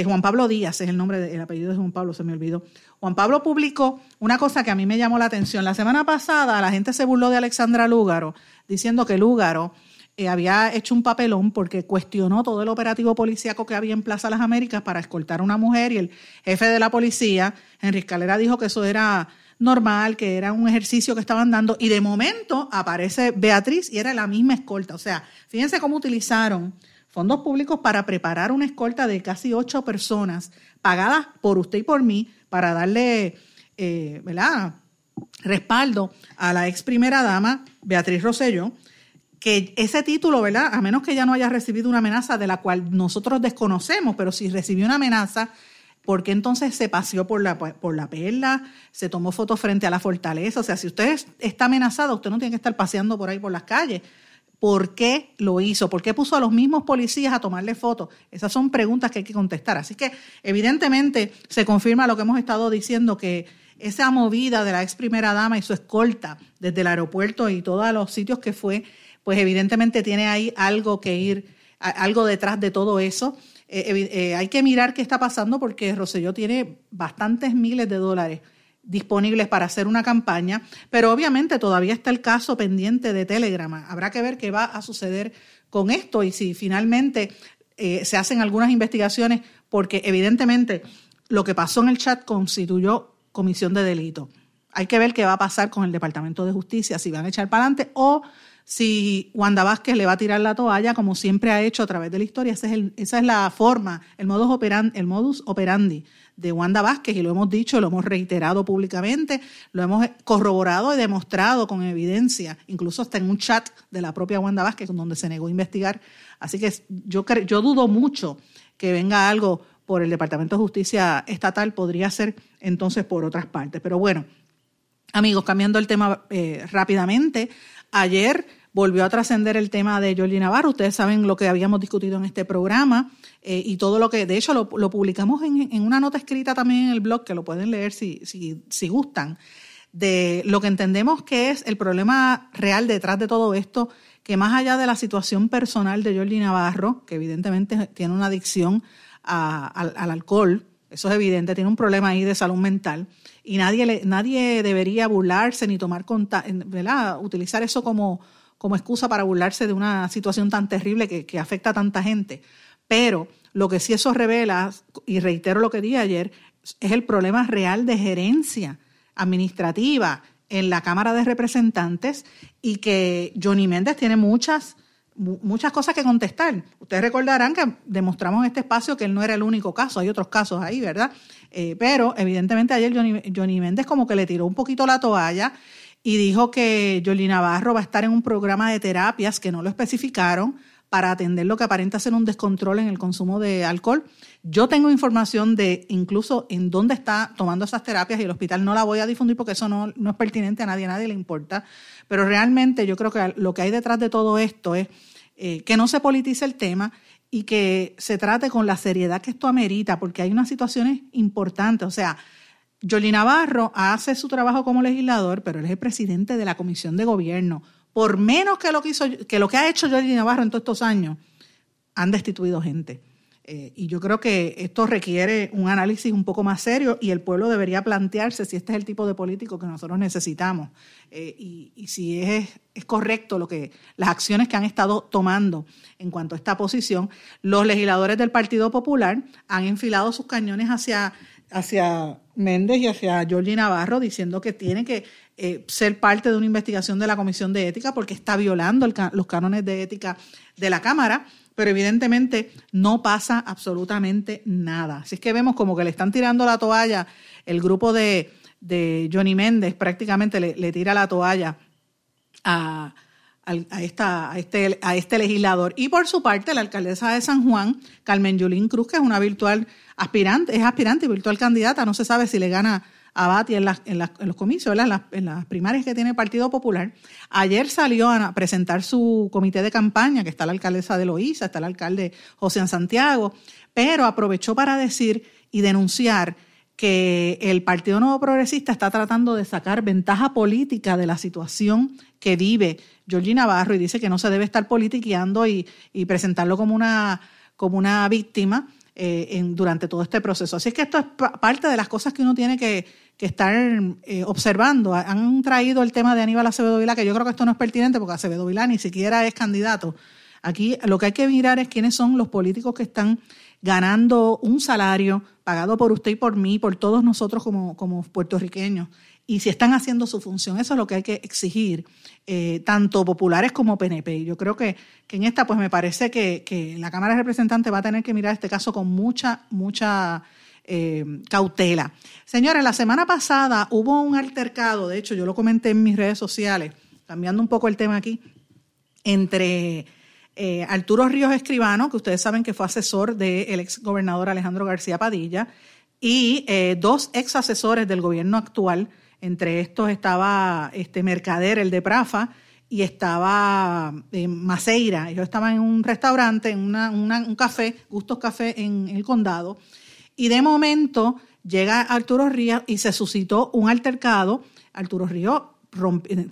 Juan 0.05 0.23
Pablo 0.23 0.47
Díaz 0.47 0.81
es 0.83 0.89
el 0.89 0.97
nombre, 0.97 1.35
el 1.35 1.41
apellido 1.41 1.73
de 1.73 1.77
Juan 1.77 1.91
Pablo, 1.91 2.15
se 2.15 2.23
me 2.23 2.33
olvidó. 2.33 2.63
Juan 3.01 3.17
Pablo 3.17 3.43
publicó 3.43 4.01
una 4.21 4.39
cosa 4.39 4.63
que 4.63 4.71
a 4.71 4.77
mí 4.77 4.87
me 4.87 4.99
llamó 4.99 5.19
la 5.19 5.25
atención. 5.25 5.65
La 5.65 5.75
semana 5.75 6.05
pasada 6.05 6.61
la 6.61 6.71
gente 6.71 6.93
se 6.93 7.05
burló 7.05 7.29
de 7.29 7.39
Alexandra 7.39 7.89
Lúgaro, 7.89 8.37
diciendo 8.69 9.05
que 9.05 9.19
Lúgaro 9.19 9.75
eh, 10.17 10.29
había 10.29 10.75
hecho 10.75 10.95
un 10.95 11.03
papelón 11.03 11.53
porque 11.53 11.87
cuestionó 11.87 12.43
todo 12.43 12.63
el 12.63 12.69
operativo 12.69 13.15
policíaco 13.15 13.65
que 13.65 13.75
había 13.75 13.95
en 13.95 14.03
Plaza 14.03 14.29
Las 14.29 14.41
Américas 14.41 14.83
para 14.83 15.01
escoltar 15.01 15.41
a 15.41 15.43
una 15.43 15.57
mujer 15.57 15.93
y 15.93 15.99
el 15.99 16.11
jefe 16.45 16.67
de 16.67 16.79
la 16.79 16.91
policía, 16.91 17.55
Henry 17.81 18.01
Escalera, 18.01 18.37
dijo 18.37 18.59
que 18.59 18.67
eso 18.67 18.85
era 18.85 19.29
normal, 19.59 20.17
que 20.17 20.37
era 20.37 20.53
un 20.53 20.69
ejercicio 20.69 21.15
que 21.15 21.21
estaban 21.21 21.51
dando 21.51 21.77
y 21.79 21.89
de 21.89 22.01
momento 22.01 22.69
aparece 22.73 23.31
Beatriz 23.31 23.91
y 23.91 23.99
era 23.99 24.13
la 24.13 24.27
misma 24.27 24.55
escolta. 24.55 24.95
O 24.95 24.99
sea, 24.99 25.25
fíjense 25.49 25.81
cómo 25.81 25.97
utilizaron 25.97 26.75
fondos 27.09 27.41
públicos 27.41 27.81
para 27.83 28.05
preparar 28.05 28.53
una 28.53 28.65
escolta 28.65 29.07
de 29.07 29.23
casi 29.23 29.53
ocho 29.53 29.83
personas 29.83 30.53
pagadas 30.83 31.29
por 31.41 31.59
usted 31.59 31.79
y 31.79 31.83
por 31.85 32.03
mí 32.03 32.29
para 32.51 32.75
darle, 32.75 33.37
eh, 33.77 34.21
¿verdad? 34.25 34.75
respaldo 35.43 36.13
a 36.37 36.53
la 36.53 36.69
ex 36.69 36.83
primera 36.83 37.23
dama, 37.23 37.65
Beatriz 37.83 38.23
Rosello, 38.23 38.73
que 39.43 39.75
ese 39.77 40.05
título, 40.05 40.41
¿verdad? 40.41 40.73
A 40.73 40.81
menos 40.81 41.03
que 41.03 41.13
ella 41.13 41.27
no 41.27 41.33
haya 41.33 41.49
recibido 41.49 41.89
una 41.89 41.99
amenaza 41.99 42.39
de 42.39 42.47
la 42.47 42.59
cual 42.59 42.97
nosotros 42.97 43.43
desconocemos, 43.43 44.15
pero 44.15 44.31
si 44.31 44.49
recibió 44.49 44.87
una 44.87 44.95
amenaza, 44.95 45.49
¿por 46.05 46.23
qué 46.23 46.31
entonces 46.31 46.77
se 46.77 46.89
paseó 46.89 47.27
por 47.27 47.43
la, 47.43 47.59
por 47.59 47.97
la 47.97 48.09
perla, 48.09 48.63
se 48.93 49.09
tomó 49.09 49.33
fotos 49.33 49.59
frente 49.59 49.85
a 49.85 49.91
la 49.91 49.99
fortaleza? 49.99 50.61
O 50.61 50.63
sea, 50.63 50.77
si 50.77 50.87
usted 50.87 51.21
está 51.41 51.65
amenazado, 51.65 52.15
usted 52.15 52.31
no 52.31 52.39
tiene 52.39 52.51
que 52.51 52.57
estar 52.57 52.77
paseando 52.77 53.19
por 53.19 53.31
ahí 53.31 53.41
por 53.41 53.51
las 53.51 53.65
calles. 53.65 54.03
¿Por 54.61 54.95
qué 54.95 55.35
lo 55.39 55.61
hizo? 55.61 55.91
¿Por 55.91 56.03
qué 56.03 56.15
puso 56.15 56.37
a 56.37 56.41
los 56.41 56.53
mismos 56.53 56.85
policías 56.85 57.35
a 57.35 57.41
tomarle 57.41 57.75
fotos? 57.75 58.11
Esas 58.31 58.53
son 58.53 58.71
preguntas 58.71 59.11
que 59.11 59.19
hay 59.19 59.25
que 59.25 59.33
contestar. 59.33 59.77
Así 59.77 59.97
que 59.97 60.13
evidentemente 60.45 61.33
se 61.49 61.65
confirma 61.65 62.07
lo 62.07 62.15
que 62.15 62.23
hemos 62.23 62.39
estado 62.39 62.71
diciendo, 62.71 63.17
que 63.17 63.47
esa 63.81 64.13
movida 64.13 64.63
de 64.63 64.71
la 64.71 64.85
ex 64.85 64.95
primera 64.95 65.35
dama 65.35 65.59
y 65.59 65.63
su 65.63 65.73
escolta 65.73 66.39
desde 66.61 66.83
el 66.83 66.87
aeropuerto 66.87 67.49
y 67.49 67.61
todos 67.61 67.93
los 67.93 68.13
sitios 68.13 68.39
que 68.39 68.53
fue 68.53 68.85
pues 69.23 69.39
evidentemente 69.39 70.03
tiene 70.03 70.27
ahí 70.29 70.53
algo 70.57 71.01
que 71.01 71.17
ir, 71.17 71.55
algo 71.79 72.25
detrás 72.25 72.61
de 72.61 72.71
todo 72.71 72.99
eso. 73.01 73.37
Eh, 73.69 74.09
eh, 74.13 74.35
hay 74.35 74.49
que 74.49 74.63
mirar 74.63 74.95
qué 74.95 75.03
está 75.03 75.19
pasando 75.19 75.59
porque 75.59 75.95
Rosselló 75.95 76.35
tiene 76.35 76.79
bastantes 76.91 77.55
miles 77.55 77.89
de 77.89 77.97
dólares 77.97 78.41
disponibles 78.83 79.49
para 79.49 79.67
hacer 79.67 79.87
una 79.87 80.03
campaña, 80.03 80.63
pero 80.91 81.13
obviamente 81.13 81.59
todavía 81.59 81.93
está 81.93 82.11
el 82.11 82.21
caso 82.21 82.57
pendiente 82.57 83.13
de 83.13 83.25
Telegram. 83.25 83.73
Habrá 83.73 84.11
que 84.11 84.23
ver 84.23 84.39
qué 84.39 84.51
va 84.51 84.65
a 84.65 84.83
suceder 84.83 85.33
con 85.71 85.91
esto 85.91 86.23
y 86.23 86.33
si 86.33 86.53
finalmente 86.53 87.31
eh, 87.77 88.05
se 88.05 88.17
hacen 88.17 88.41
algunas 88.41 88.71
investigaciones, 88.71 89.41
porque 89.69 90.03
evidentemente 90.05 90.83
lo 91.29 91.45
que 91.45 91.55
pasó 91.55 91.81
en 91.83 91.89
el 91.89 91.99
chat 91.99 92.25
constituyó 92.25 93.15
comisión 93.31 93.73
de 93.73 93.85
delito. 93.85 94.29
Hay 94.73 94.87
que 94.87 94.99
ver 94.99 95.15
qué 95.15 95.25
va 95.25 95.35
a 95.35 95.39
pasar 95.39 95.71
con 95.71 95.85
el 95.85 95.93
Departamento 95.93 96.45
de 96.45 96.53
Justicia, 96.53 96.99
si 96.99 97.11
van 97.11 97.25
a 97.25 97.29
echar 97.29 97.49
para 97.49 97.65
adelante 97.65 97.91
o 97.95 98.23
si 98.75 99.31
Wanda 99.35 99.65
Vázquez 99.65 99.99
le 99.99 100.07
va 100.07 100.13
a 100.13 100.17
tirar 100.17 100.41
la 100.41 100.55
toalla, 100.55 100.95
como 100.95 101.15
siempre 101.15 101.51
ha 101.51 101.61
hecho 101.61 101.83
a 101.83 101.87
través 101.87 102.11
de 102.11 102.17
la 102.17 102.25
historia. 102.25 102.55
Esa 102.55 102.69
es, 103.19 103.23
la 103.23 103.53
forma, 103.55 104.01
el 104.17 104.27
modus, 104.27 104.49
operandi, 104.49 104.99
el 104.99 105.07
modus 105.07 105.43
operandi 105.45 106.07
de 106.39 106.53
Wanda 106.53 106.81
Vázquez, 106.81 107.15
y 107.15 107.21
lo 107.21 107.33
hemos 107.33 107.51
dicho, 107.51 107.83
lo 107.83 107.89
hemos 107.89 108.03
reiterado 108.03 108.65
públicamente, 108.65 109.43
lo 109.73 109.83
hemos 109.83 110.09
corroborado 110.25 110.95
y 110.95 110.97
demostrado 110.97 111.67
con 111.67 111.83
evidencia, 111.83 112.57
incluso 112.67 113.03
hasta 113.03 113.19
en 113.19 113.29
un 113.29 113.37
chat 113.37 113.69
de 113.91 114.01
la 114.01 114.15
propia 114.15 114.41
Wanda 114.41 114.63
Vázquez, 114.63 114.89
donde 114.91 115.17
se 115.17 115.29
negó 115.29 115.49
a 115.49 115.51
investigar. 115.51 116.01
Así 116.41 116.59
que 116.59 116.73
yo, 116.89 117.27
yo 117.45 117.61
dudo 117.61 117.89
mucho 117.89 118.39
que 118.79 118.91
venga 118.91 119.29
algo 119.29 119.61
por 119.85 120.03
el 120.03 120.09
Departamento 120.09 120.57
de 120.57 120.63
Justicia 120.63 121.25
Estatal, 121.27 121.75
podría 121.75 122.11
ser 122.11 122.37
entonces 122.59 123.05
por 123.05 123.27
otras 123.27 123.45
partes. 123.45 123.83
Pero 123.83 123.99
bueno, 123.99 124.25
amigos, 125.13 125.45
cambiando 125.45 125.79
el 125.79 125.87
tema 125.87 126.23
eh, 126.31 126.65
rápidamente, 126.73 127.51
Ayer 127.93 128.47
volvió 128.73 129.05
a 129.05 129.09
trascender 129.09 129.57
el 129.57 129.71
tema 129.71 130.01
de 130.01 130.15
Jordi 130.17 130.39
Navarro. 130.39 130.71
Ustedes 130.71 130.95
saben 130.95 131.27
lo 131.27 131.37
que 131.37 131.49
habíamos 131.49 131.81
discutido 131.81 132.17
en 132.17 132.25
este 132.25 132.45
programa 132.45 133.11
eh, 133.43 133.63
y 133.65 133.77
todo 133.77 133.99
lo 133.99 134.09
que, 134.11 134.27
de 134.27 134.37
hecho, 134.37 134.55
lo, 134.55 134.91
publicamos 134.91 135.43
en, 135.43 135.83
una 135.83 136.01
nota 136.01 136.19
escrita 136.19 136.55
también 136.55 136.87
en 136.87 136.93
el 136.93 137.01
blog, 137.01 137.25
que 137.25 137.35
lo 137.35 137.45
pueden 137.45 137.71
leer 137.71 137.93
si, 137.93 138.21
si, 138.25 138.63
si 138.69 138.89
gustan, 138.89 139.39
de 139.93 140.43
lo 140.47 140.61
que 140.61 140.69
entendemos 140.69 141.23
que 141.23 141.51
es 141.51 141.65
el 141.67 141.77
problema 141.77 142.51
real 142.55 142.87
detrás 142.87 143.19
de 143.19 143.29
todo 143.29 143.55
esto, 143.55 143.91
que 144.23 144.37
más 144.37 144.55
allá 144.55 144.77
de 144.77 144.87
la 144.87 144.97
situación 144.97 145.49
personal 145.49 146.03
de 146.03 146.17
Jordi 146.17 146.39
Navarro, 146.39 147.05
que 147.07 147.17
evidentemente 147.17 147.89
tiene 147.89 148.15
una 148.15 148.27
adicción 148.27 148.83
al, 149.23 149.93
al 149.97 150.11
alcohol, 150.11 150.67
eso 150.93 151.09
es 151.09 151.15
evidente, 151.15 151.55
tiene 151.55 151.69
un 151.69 151.77
problema 151.77 152.09
ahí 152.09 152.23
de 152.23 152.35
salud 152.35 152.57
mental 152.57 153.07
y 153.43 153.57
nadie, 153.57 154.03
nadie 154.05 154.63
debería 154.63 155.09
burlarse 155.09 155.67
ni 155.67 155.79
tomar 155.79 156.05
¿verdad? 156.67 157.19
utilizar 157.21 157.63
eso 157.63 157.83
como, 157.83 158.21
como 158.63 158.77
excusa 158.77 159.09
para 159.09 159.25
burlarse 159.25 159.67
de 159.67 159.73
una 159.73 160.09
situación 160.09 160.49
tan 160.49 160.69
terrible 160.69 161.09
que, 161.09 161.39
afecta 161.41 161.71
a 161.71 161.73
tanta 161.73 162.01
gente. 162.01 162.43
Pero 162.87 163.27
lo 163.53 163.69
que 163.69 163.81
sí 163.81 163.93
eso 163.93 164.15
revela, 164.15 164.73
y 165.05 165.19
reitero 165.19 165.59
lo 165.59 165.69
que 165.69 165.81
dije 165.81 165.99
ayer, 165.99 166.31
es 166.79 166.93
el 166.93 167.03
problema 167.03 167.45
real 167.45 167.87
de 167.87 167.99
gerencia 167.99 168.79
administrativa 169.17 170.23
en 170.49 170.71
la 170.71 170.81
Cámara 170.81 171.13
de 171.13 171.25
Representantes 171.25 172.25
y 172.61 172.77
que 172.77 173.35
Johnny 173.43 173.67
Méndez 173.67 173.97
tiene 173.97 174.15
muchas 174.15 174.77
muchas 175.17 175.73
cosas 175.73 175.95
que 175.95 176.05
contestar. 176.05 176.63
Ustedes 176.79 177.03
recordarán 177.03 177.55
que 177.55 177.65
demostramos 177.85 178.45
en 178.45 178.47
este 178.47 178.61
espacio 178.61 178.97
que 178.97 179.05
él 179.05 179.13
no 179.13 179.23
era 179.23 179.35
el 179.35 179.43
único 179.43 179.75
caso, 179.75 180.01
hay 180.01 180.09
otros 180.09 180.29
casos 180.29 180.63
ahí, 180.63 180.81
¿verdad? 180.81 181.11
Eh, 181.51 181.77
pero 181.79 182.15
evidentemente 182.17 182.73
ayer 182.75 182.95
Johnny, 182.95 183.23
Johnny, 183.35 183.61
Méndez 183.61 183.87
como 183.87 184.07
que 184.07 184.15
le 184.15 184.25
tiró 184.25 184.47
un 184.47 184.55
poquito 184.55 184.87
la 184.87 185.01
toalla 185.01 185.53
y 186.03 186.17
dijo 186.17 186.51
que 186.51 187.03
Jolie 187.05 187.29
Navarro 187.29 187.75
va 187.75 187.81
a 187.81 187.85
estar 187.85 188.05
en 188.05 188.11
un 188.11 188.23
programa 188.23 188.71
de 188.71 188.81
terapias 188.81 189.41
que 189.41 189.53
no 189.53 189.63
lo 189.63 189.69
especificaron 189.69 190.57
para 190.89 191.11
atender 191.11 191.47
lo 191.47 191.57
que 191.57 191.65
aparenta 191.65 191.99
ser 191.99 192.13
un 192.13 192.27
descontrol 192.27 192.79
en 192.79 192.87
el 192.87 192.99
consumo 192.99 193.41
de 193.41 193.65
alcohol. 193.65 194.05
Yo 194.43 194.69
tengo 194.69 194.91
información 194.91 195.57
de 195.57 195.87
incluso 195.89 196.47
en 196.51 196.71
dónde 196.71 196.93
está 196.93 197.33
tomando 197.35 197.65
esas 197.65 197.83
terapias 197.83 198.21
y 198.21 198.25
el 198.25 198.31
hospital 198.31 198.63
no 198.63 198.75
la 198.75 198.85
voy 198.85 198.99
a 198.99 199.07
difundir 199.07 199.35
porque 199.35 199.53
eso 199.53 199.71
no, 199.71 199.91
no 199.97 200.11
es 200.11 200.17
pertinente 200.17 200.65
a 200.65 200.67
nadie, 200.67 200.85
a 200.85 200.89
nadie 200.89 201.09
le 201.09 201.15
importa. 201.15 201.65
Pero 202.09 202.27
realmente 202.27 202.87
yo 202.87 202.95
creo 202.97 203.11
que 203.11 203.33
lo 203.37 203.55
que 203.55 203.63
hay 203.63 203.71
detrás 203.71 203.99
de 204.01 204.11
todo 204.11 204.37
esto 204.37 204.75
es 204.75 204.89
eh, 205.37 205.63
que 205.63 205.79
no 205.79 205.89
se 205.89 206.01
politice 206.01 206.45
el 206.45 206.57
tema 206.57 206.93
y 207.31 207.45
que 207.45 207.97
se 207.97 208.19
trate 208.19 208.51
con 208.51 208.67
la 208.67 208.77
seriedad 208.77 209.23
que 209.23 209.31
esto 209.31 209.49
amerita, 209.49 209.99
porque 209.99 210.21
hay 210.21 210.31
unas 210.31 210.49
situaciones 210.49 211.01
importantes. 211.13 211.89
O 211.89 211.91
sea, 211.91 212.19
Yoli 212.83 213.13
Navarro 213.13 213.73
hace 213.75 214.15
su 214.15 214.29
trabajo 214.29 214.65
como 214.65 214.83
legislador, 214.83 215.43
pero 215.43 215.61
él 215.61 215.65
es 215.65 215.71
el 215.71 215.79
presidente 215.79 216.37
de 216.37 216.45
la 216.45 216.57
Comisión 216.57 216.97
de 216.97 217.05
Gobierno 217.05 217.63
por 217.93 218.17
menos 218.17 218.59
que 218.59 218.73
lo 218.73 218.83
que, 218.83 218.91
hizo, 218.91 219.05
que 219.29 219.39
lo 219.39 219.49
que 219.49 219.57
ha 219.57 219.69
hecho 219.69 219.89
Jordi 219.89 220.15
Navarro 220.15 220.43
en 220.43 220.51
todos 220.51 220.63
estos 220.63 220.83
años, 220.83 221.19
han 221.95 222.11
destituido 222.11 222.61
gente. 222.63 223.03
Eh, 223.45 223.73
y 223.75 223.89
yo 223.89 223.99
creo 223.99 224.21
que 224.21 224.55
esto 224.57 224.87
requiere 224.87 225.51
un 225.53 225.69
análisis 225.69 226.13
un 226.13 226.23
poco 226.23 226.45
más 226.45 226.61
serio 226.61 226.97
y 227.01 227.11
el 227.11 227.21
pueblo 227.21 227.49
debería 227.49 227.83
plantearse 227.83 228.45
si 228.45 228.55
este 228.55 228.73
es 228.73 228.77
el 228.77 228.85
tipo 228.85 229.05
de 229.05 229.17
político 229.17 229.59
que 229.59 229.67
nosotros 229.67 229.99
necesitamos 229.99 230.69
eh, 231.11 231.35
y, 231.37 231.87
si 231.89 232.23
es, 232.23 232.49
es, 232.73 232.85
correcto 232.85 233.41
lo 233.41 233.49
que 233.49 233.73
las 233.97 234.11
acciones 234.11 234.47
que 234.47 234.57
han 234.57 234.63
estado 234.63 235.03
tomando 235.03 235.67
en 235.99 236.13
cuanto 236.13 236.37
a 236.37 236.39
esta 236.39 236.57
posición. 236.57 237.11
Los 237.43 237.67
legisladores 237.67 238.17
del 238.17 238.31
Partido 238.31 238.71
Popular 238.71 239.25
han 239.49 239.65
enfilado 239.65 240.13
sus 240.13 240.27
cañones 240.27 240.69
hacia 240.69 241.13
hacia 241.53 242.19
Méndez 242.35 242.79
y 242.79 242.89
hacia 242.89 243.25
Georgie 243.27 243.57
Navarro 243.57 244.01
diciendo 244.01 244.41
que 244.41 244.53
tiene 244.53 244.85
que 244.85 245.05
eh, 245.37 245.65
ser 245.69 245.99
parte 246.01 246.31
de 246.31 246.37
una 246.37 246.47
investigación 246.47 246.99
de 246.99 247.07
la 247.07 247.17
Comisión 247.17 247.53
de 247.53 247.69
Ética 247.69 247.95
porque 247.95 248.15
está 248.15 248.37
violando 248.37 248.87
los 249.13 249.27
cánones 249.27 249.65
de 249.65 249.83
ética 249.83 250.17
de 250.57 250.71
la 250.71 250.81
Cámara, 250.81 251.27
pero 251.55 251.71
evidentemente 251.71 252.51
no 252.73 253.03
pasa 253.03 253.39
absolutamente 253.41 254.43
nada. 254.45 254.99
Así 254.99 255.17
es 255.17 255.21
que 255.21 255.33
vemos 255.33 255.55
como 255.55 255.77
que 255.77 255.85
le 255.85 255.91
están 255.91 256.13
tirando 256.13 256.45
la 256.45 256.59
toalla, 256.59 257.07
el 257.47 257.61
grupo 257.61 257.93
de, 257.93 258.31
Johnny 259.13 259.35
Méndez 259.35 259.75
prácticamente 259.75 260.39
le, 260.39 260.73
tira 260.73 260.95
la 260.95 261.09
toalla 261.09 261.57
a, 262.45 262.95
este, 263.47 264.79
a 264.83 264.97
este 264.97 265.19
legislador. 265.19 265.75
Y 265.77 265.89
por 265.89 266.07
su 266.07 266.23
parte, 266.23 266.55
la 266.55 266.61
alcaldesa 266.61 267.13
de 267.13 267.21
San 267.21 267.49
Juan, 267.49 267.81
Carmen 268.05 268.39
Yulín 268.39 268.69
Cruz, 268.69 268.87
que 268.87 268.97
es 268.97 269.03
una 269.03 269.19
virtual 269.19 269.67
aspirante, 269.97 270.57
es 270.57 270.63
aspirante 270.63 271.07
y 271.07 271.09
virtual 271.09 271.39
candidata, 271.39 271.85
no 271.85 271.95
se 271.95 272.05
sabe 272.05 272.27
si 272.27 272.39
le 272.39 272.49
gana 272.49 272.85
a 273.15 273.27
Bati 273.29 273.55
en, 273.55 273.65
los 273.65 274.37
comicios, 274.37 274.73
en 274.79 274.89
las, 274.89 275.03
en 275.11 275.27
las, 275.27 275.45
primarias 275.45 275.85
que 275.85 275.95
tiene 275.95 276.11
el 276.11 276.17
Partido 276.17 276.51
Popular. 276.51 276.95
Ayer 277.31 277.69
salió 277.69 278.09
a 278.09 278.33
presentar 278.33 278.83
su 278.83 279.29
comité 279.31 279.63
de 279.63 279.71
campaña, 279.71 280.25
que 280.25 280.31
está 280.31 280.47
la 280.47 280.53
alcaldesa 280.53 280.97
de 280.97 281.05
Loíza, 281.05 281.47
está 281.47 281.59
el 281.59 281.65
alcalde 281.65 282.13
José 282.37 282.67
Santiago, 282.67 283.35
pero 283.75 284.07
aprovechó 284.07 284.55
para 284.55 284.77
decir 284.77 285.25
y 285.51 285.61
denunciar 285.61 286.37
que 286.77 287.39
el 287.43 287.63
Partido 287.63 288.01
Nuevo 288.01 288.19
Progresista 288.19 288.73
está 288.73 288.91
tratando 288.91 289.35
de 289.35 289.45
sacar 289.45 289.83
ventaja 289.83 290.33
política 290.33 290.97
de 290.97 291.07
la 291.07 291.19
situación 291.19 291.97
que 292.19 292.37
vive 292.37 292.79
Georgie 293.13 293.35
Navarro 293.35 293.75
y 293.75 293.79
dice 293.79 294.01
que 294.01 294.09
no 294.09 294.19
se 294.19 294.31
debe 294.31 294.45
estar 294.45 294.67
politiqueando 294.67 295.47
y, 295.47 295.67
presentarlo 296.07 296.57
como 296.57 296.75
una, 296.75 297.21
como 297.57 297.77
una 297.77 298.09
víctima 298.09 298.69
eh, 298.95 299.43
durante 299.51 299.87
todo 299.87 300.03
este 300.03 300.23
proceso. 300.23 300.57
Así 300.57 300.71
es 300.71 300.75
que 300.75 300.83
esto 300.83 300.99
es 300.99 301.05
parte 301.39 301.69
de 301.69 301.77
las 301.77 301.89
cosas 301.89 302.15
que 302.15 302.23
uno 302.23 302.35
tiene 302.35 302.57
que, 302.57 303.03
estar 303.19 303.55
eh, 304.03 304.25
observando. 304.25 304.95
Han 304.95 305.43
traído 305.43 305.85
el 305.85 305.93
tema 305.93 306.17
de 306.17 306.23
Aníbal 306.23 306.47
Acevedo 306.47 306.79
Vilá, 306.79 306.97
que 306.97 307.05
yo 307.05 307.15
creo 307.15 307.25
que 307.25 307.31
esto 307.31 307.45
no 307.45 307.53
es 307.53 307.57
pertinente 307.57 308.01
porque 308.01 308.15
Acevedo 308.15 308.47
Vilá 308.47 308.67
ni 308.67 308.79
siquiera 308.79 309.25
es 309.27 309.35
candidato. 309.35 309.95
Aquí 310.41 310.77
lo 310.85 310.99
que 310.99 311.07
hay 311.07 311.13
que 311.13 311.29
mirar 311.29 311.61
es 311.61 311.69
quiénes 311.69 311.95
son 311.95 312.19
los 312.19 312.29
políticos 312.29 312.75
que 312.75 312.83
están 312.83 313.21
ganando 313.61 314.39
un 314.43 314.61
salario 314.61 315.23
pagado 315.45 315.77
por 315.77 315.93
usted 315.93 316.11
y 316.11 316.17
por 316.17 316.35
mí, 316.35 316.59
por 316.59 316.75
todos 316.75 317.05
nosotros 317.05 317.45
como 317.45 318.03
puertorriqueños, 318.11 318.89
y 319.27 319.41
si 319.41 319.49
están 319.49 319.73
haciendo 319.73 320.07
su 320.07 320.21
función. 320.21 320.59
Eso 320.59 320.75
es 320.75 320.79
lo 320.79 320.87
que 320.87 320.97
hay 320.97 321.03
que 321.03 321.21
exigir, 321.23 321.87
eh, 322.27 322.61
tanto 322.65 323.05
populares 323.05 323.53
como 323.53 323.79
PNP. 323.79 324.25
Yo 324.25 324.37
creo 324.37 324.57
que, 324.57 324.77
que 325.07 325.17
en 325.17 325.25
esta, 325.25 325.47
pues 325.47 325.59
me 325.59 325.71
parece 325.71 326.11
que, 326.11 326.43
que, 326.45 326.77
la 326.79 326.91
Cámara 326.91 327.15
de 327.15 327.21
Representantes 327.21 327.73
va 327.73 327.79
a 327.79 327.83
tener 327.83 328.03
que 328.03 328.15
mirar 328.15 328.33
este 328.33 328.49
caso 328.49 328.73
con 328.73 328.89
mucha, 328.89 329.43
mucha 329.51 330.23
eh, 330.65 331.05
cautela. 331.29 331.93
Señores, 332.25 332.63
la 332.63 332.73
semana 332.73 333.05
pasada 333.05 333.67
hubo 333.71 334.01
un 334.01 334.17
altercado, 334.17 334.89
de 334.89 334.99
hecho 334.99 335.15
yo 335.15 335.27
lo 335.27 335.35
comenté 335.35 335.71
en 335.71 335.83
mis 335.83 335.97
redes 335.97 336.19
sociales, 336.19 336.73
cambiando 337.07 337.43
un 337.43 337.49
poco 337.49 337.69
el 337.69 337.77
tema 337.77 337.97
aquí, 337.97 338.21
entre 339.05 339.87
eh, 340.37 340.65
Arturo 340.69 341.09
Ríos 341.09 341.33
Escribano, 341.33 341.91
que 341.91 341.97
ustedes 341.97 342.21
saben 342.21 342.43
que 342.43 342.55
fue 342.55 342.67
asesor 342.67 343.17
del 343.17 343.61
ex 343.61 343.81
gobernador 343.81 344.29
Alejandro 344.29 344.65
García 344.65 344.99
Padilla, 344.99 345.49
y 346.01 346.45
eh, 346.49 346.77
dos 346.79 347.11
ex 347.13 347.37
asesores 347.37 347.87
del 347.87 348.01
gobierno 348.01 348.37
actual, 348.37 348.89
entre 349.23 349.61
estos 349.61 349.89
estaba 349.89 350.71
este 350.75 351.03
Mercader, 351.03 351.59
el 351.59 351.71
de 351.71 351.81
Prafa, 351.81 352.31
y 352.69 352.83
estaba 352.83 353.95
Maceira. 354.29 355.11
Ellos 355.11 355.23
estaban 355.23 355.55
en 355.55 355.61
un 355.61 355.83
restaurante, 355.83 356.51
en 356.51 356.75
un 356.75 357.37
café, 357.37 357.77
Gustos 357.89 358.19
Café 358.19 358.61
en 358.61 358.89
el 358.89 359.05
condado, 359.05 359.57
y 360.17 360.29
de 360.29 360.43
momento 360.43 361.17
llega 361.47 361.81
Arturo 361.81 362.29
Ríos 362.29 362.63
y 362.67 362.79
se 362.79 362.93
suscitó 362.93 363.51
un 363.53 363.69
altercado. 363.69 364.43
Arturo 364.73 365.07
Ríos 365.07 365.43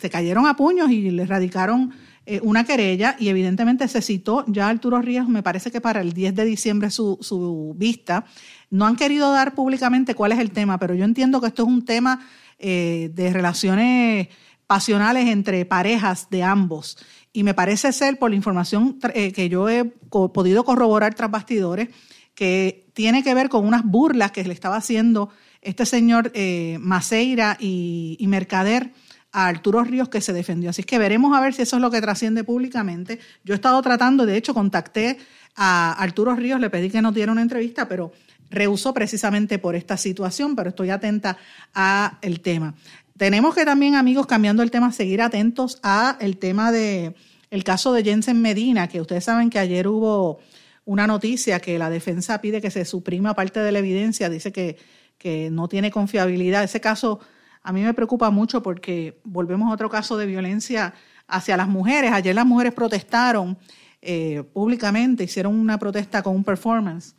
se 0.01 0.11
cayeron 0.11 0.47
a 0.47 0.57
puños 0.57 0.91
y 0.91 1.11
le 1.11 1.27
radicaron 1.27 1.93
eh, 2.27 2.41
una 2.43 2.65
querella 2.65 3.17
y 3.19 3.29
evidentemente 3.29 3.89
se 3.89 4.03
citó 4.03 4.45
ya 4.47 4.69
Arturo 4.69 5.01
Ríos, 5.01 5.29
me 5.29 5.43
parece 5.43 5.71
que 5.71 5.81
para 5.81 6.01
el 6.01 6.13
10 6.13 6.35
de 6.35 6.45
diciembre 6.45 6.91
su, 6.91 7.19
su 7.21 7.75
vista. 7.77 8.25
No 8.71 8.87
han 8.87 8.97
querido 8.97 9.33
dar 9.33 9.55
públicamente 9.55 10.15
cuál 10.15 10.33
es 10.33 10.39
el 10.39 10.51
tema, 10.51 10.79
pero 10.79 10.95
yo 10.95 11.05
entiendo 11.05 11.41
que 11.41 11.49
esto 11.49 11.63
es 11.63 11.69
un 11.69 11.85
tema 11.85 12.21
eh, 12.61 13.11
de 13.15 13.33
relaciones 13.33 14.29
pasionales 14.67 15.29
entre 15.29 15.65
parejas 15.65 16.29
de 16.31 16.43
ambos. 16.43 16.99
Y 17.33 17.43
me 17.43 17.55
parece 17.55 17.93
ser, 17.93 18.19
por 18.19 18.31
la 18.31 18.37
información 18.37 18.99
eh, 19.15 19.33
que 19.33 19.49
yo 19.49 19.69
he 19.69 19.85
podido 19.85 20.65
corroborar 20.65 21.15
tras 21.15 21.31
bastidores, 21.31 21.89
que 22.35 22.91
tiene 22.93 23.23
que 23.23 23.35
ver 23.35 23.49
con 23.49 23.67
unas 23.67 23.83
burlas 23.85 24.31
que 24.33 24.45
le 24.45 24.53
estaba 24.53 24.77
haciendo 24.77 25.31
este 25.63 25.87
señor 25.87 26.31
eh, 26.35 26.79
Maceira 26.81 27.57
y, 27.59 28.25
Mercader 28.29 28.93
a 29.33 29.47
Arturo 29.47 29.85
Ríos 29.85 30.09
que 30.09 30.21
se 30.21 30.33
defendió. 30.33 30.71
Así 30.71 30.83
que 30.83 30.99
veremos 30.99 31.37
a 31.37 31.41
ver 31.41 31.55
si 31.55 31.63
eso 31.63 31.77
es 31.77 31.83
lo 31.83 31.91
que 31.91 32.01
trasciende 32.01 32.45
públicamente. 32.45 33.21
Yo 33.45 33.55
he 33.55 33.57
estado 33.57 33.81
tratando, 33.83 34.27
de 34.27 34.37
hecho 34.37 34.55
contacté 34.55 35.19
a 35.57 35.93
Arturo 35.93 36.35
Ríos, 36.35 36.61
le 36.61 36.71
pedí 36.71 36.91
que 36.91 37.03
nos 37.03 37.15
diera 37.15 37.33
una 37.33 37.43
entrevista, 37.43 37.89
pero 37.89 38.13
rehusó 38.51 38.93
precisamente 38.93 39.59
por 39.59 39.77
esta 39.77 39.97
situación, 39.97 40.57
pero 40.57 40.71
estoy 40.71 40.91
atenta 40.91 41.39
a 41.75 42.19
el 42.23 42.41
tema. 42.41 42.75
Tenemos 43.17 43.55
que 43.55 43.65
también, 43.65 43.95
amigos, 43.95 44.27
cambiando 44.27 44.63
el 44.63 44.71
tema, 44.71 44.93
seguir 44.93 45.23
atentos 45.23 45.79
a 45.83 46.17
el 46.21 46.39
tema 46.39 46.73
de 46.73 47.15
el 47.51 47.65
caso 47.65 47.93
de 47.93 48.05
Jensen 48.05 48.41
Medina, 48.41 48.89
que 48.89 49.01
ustedes 49.01 49.25
saben 49.25 49.51
que 49.51 49.59
ayer 49.59 49.89
hubo 49.89 50.39
una 50.85 51.07
noticia 51.07 51.61
que 51.61 51.79
la 51.79 51.91
defensa 51.91 52.41
pide 52.41 52.61
que 52.61 52.71
se 52.71 52.85
suprima 52.85 53.35
parte 53.35 53.61
de 53.61 53.73
la 53.73 53.81
evidencia, 53.81 54.29
dice 54.29 54.53
que, 54.53 54.77
que 55.19 55.51
no 55.51 55.69
tiene 55.69 55.91
confiabilidad. 55.91 56.63
Ese 56.63 56.81
caso 56.81 57.21
a 57.63 57.73
mí 57.73 57.83
me 57.83 57.95
preocupa 57.95 58.31
mucho 58.31 58.63
porque 58.63 59.21
volvemos 59.25 59.71
a 59.71 59.75
otro 59.75 59.91
caso 59.91 60.17
de 60.17 60.27
violencia 60.27 60.95
hacia 61.27 61.57
las 61.57 61.69
mujeres. 61.69 62.13
Ayer 62.13 62.35
las 62.35 62.47
mujeres 62.47 62.73
protestaron 62.73 63.59
eh, 64.01 64.43
públicamente, 64.53 65.25
hicieron 65.25 65.55
una 65.55 65.79
protesta 65.79 66.23
con 66.23 66.35
un 66.35 66.45
performance. 66.45 67.15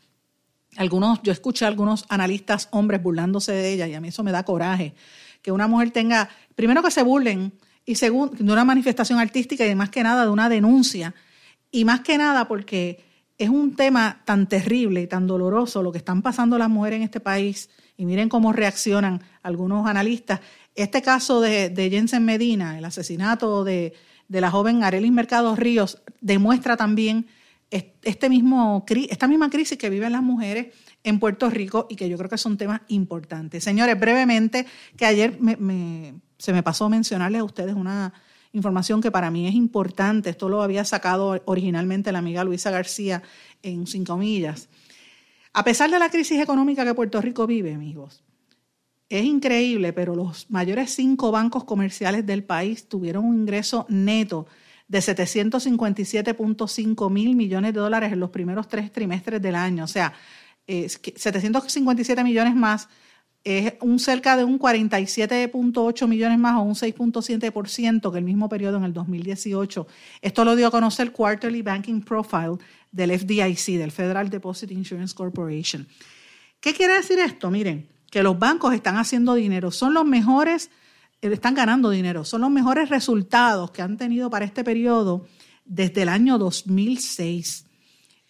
Algunos, 0.78 1.22
yo 1.24 1.32
escuché 1.32 1.66
a 1.66 1.68
algunos 1.68 2.06
analistas 2.10 2.70
hombres 2.72 3.04
burlándose 3.04 3.52
de 3.52 3.74
ella 3.74 3.88
y 3.88 3.94
a 3.94 4.02
mí 4.02 4.08
eso 4.08 4.24
me 4.24 4.32
da 4.32 4.44
coraje. 4.44 4.94
Que 5.42 5.52
una 5.52 5.68
mujer 5.68 5.92
tenga, 5.92 6.30
primero 6.56 6.82
que 6.82 6.92
se 6.92 7.04
burlen 7.04 7.54
y 7.86 7.96
segundo, 7.96 8.36
de 8.38 8.52
una 8.52 8.64
manifestación 8.64 9.20
artística 9.20 9.66
y 9.66 9.76
más 9.76 9.90
que 9.90 10.04
nada 10.04 10.24
de 10.24 10.30
una 10.30 10.50
denuncia. 10.50 11.14
Y 11.72 11.86
más 11.86 12.02
que 12.02 12.18
nada 12.18 12.48
porque 12.48 13.04
es 13.38 13.50
un 13.50 13.76
tema 13.76 14.22
tan 14.24 14.48
terrible 14.48 15.02
y 15.02 15.08
tan 15.08 15.26
doloroso 15.26 15.82
lo 15.82 15.92
que 15.92 15.98
están 15.98 16.22
pasando 16.22 16.58
las 16.60 16.70
mujeres 16.70 16.98
en 16.98 17.04
este 17.04 17.20
país 17.20 17.70
y 17.98 18.06
miren 18.06 18.30
cómo 18.30 18.54
reaccionan 18.54 19.22
algunos 19.42 19.88
analistas. 19.88 20.42
Este 20.76 21.02
caso 21.02 21.42
de, 21.42 21.90
Jensen 21.92 22.24
Medina, 22.24 22.78
el 22.78 22.86
asesinato 22.86 23.64
de, 23.64 23.94
la 24.28 24.52
joven 24.52 24.84
Arelis 24.84 25.12
Mercado 25.12 25.56
Ríos, 25.56 26.02
demuestra 26.22 26.78
también 26.78 27.28
este 27.72 28.30
mismo, 28.30 28.86
esta 29.10 29.28
misma 29.28 29.50
crisis 29.50 29.78
que 29.78 29.90
viven 29.90 30.12
las 30.12 30.22
mujeres 30.22 30.76
en 31.04 31.20
Puerto 31.20 31.50
Rico 31.50 31.88
y 31.90 31.96
que 31.96 32.10
yo 32.10 32.18
creo 32.18 32.30
que 32.30 32.38
son 32.38 32.58
temas 32.58 32.82
importantes. 32.90 33.64
Señores, 33.64 33.98
brevemente, 34.00 34.66
que 34.98 35.06
ayer 35.06 35.40
se 36.38 36.54
me 36.54 36.64
pasó 36.64 36.90
mencionarles 36.90 37.42
a 37.42 37.46
ustedes 37.46 37.74
una 37.74 38.14
información 38.52 39.02
que 39.02 39.10
para 39.10 39.32
mí 39.32 39.48
es 39.48 39.56
importante. 39.56 40.30
Esto 40.30 40.50
lo 40.50 40.62
había 40.62 40.84
sacado 40.84 41.42
originalmente 41.46 42.12
la 42.12 42.20
amiga 42.20 42.44
Luisa 42.44 42.72
García 42.72 43.24
en 43.64 43.88
Cinco 43.88 44.18
Millas. 44.18 44.68
A 45.54 45.64
pesar 45.64 45.90
de 45.90 46.00
la 46.00 46.10
crisis 46.10 46.40
económica 46.42 46.86
que 46.86 46.94
Puerto 46.94 47.22
Rico 47.22 47.48
vive, 47.48 47.74
amigos, 47.74 48.24
es 49.10 49.26
increíble, 49.26 49.92
pero 49.92 50.16
los 50.16 50.50
mayores 50.50 50.94
cinco 50.96 51.32
bancos 51.32 51.66
comerciales 51.66 52.26
del 52.26 52.44
país 52.44 52.88
tuvieron 52.88 53.26
un 53.26 53.42
ingreso 53.42 53.86
neto 53.90 54.48
de 54.92 55.00
757.5 55.00 57.10
mil 57.10 57.34
millones 57.34 57.74
de 57.74 57.80
dólares 57.80 58.12
en 58.12 58.20
los 58.20 58.30
primeros 58.30 58.68
tres 58.68 58.92
trimestres 58.92 59.42
del 59.42 59.56
año. 59.56 59.86
O 59.86 59.88
sea, 59.88 60.12
757 60.68 62.22
millones 62.26 62.56
más 62.56 62.90
es 63.46 63.76
un 63.80 64.00
cerca 64.00 64.36
de 64.36 64.44
un 64.44 64.60
47.8 64.60 66.08
millones 66.08 66.38
más 66.38 66.58
o 66.58 66.64
un 66.64 66.76
6.7% 66.76 68.12
que 68.12 68.18
el 68.18 68.26
mismo 68.26 68.50
periodo 68.50 68.76
en 68.78 68.84
el 68.84 68.92
2018. 68.92 69.88
Esto 70.22 70.44
lo 70.44 70.58
dio 70.58 70.68
a 70.68 70.72
conocer 70.72 71.08
el 71.08 71.14
Quarterly 71.14 71.62
Banking 71.62 72.02
Profile 72.02 72.58
del 72.92 73.18
FDIC, 73.18 73.80
del 73.80 73.92
Federal 73.92 74.30
Deposit 74.30 74.72
Insurance 74.72 75.16
Corporation. 75.16 75.88
¿Qué 76.60 76.74
quiere 76.74 76.96
decir 76.96 77.18
esto? 77.18 77.50
Miren, 77.50 77.88
que 78.12 78.24
los 78.24 78.38
bancos 78.38 78.74
están 78.74 78.98
haciendo 78.98 79.36
dinero, 79.36 79.72
son 79.72 79.94
los 79.94 80.04
mejores, 80.04 80.68
eh, 80.68 80.72
están 81.22 81.54
ganando 81.54 81.90
dinero, 81.90 82.26
son 82.26 82.42
los 82.42 82.50
mejores 82.50 82.90
resultados 82.90 83.72
que 83.72 83.82
han 83.82 83.98
tenido 83.98 84.30
para 84.30 84.46
este 84.46 84.64
periodo 84.64 85.28
desde 85.66 86.02
el 86.02 86.10
año 86.10 86.38
2006. 86.38 87.66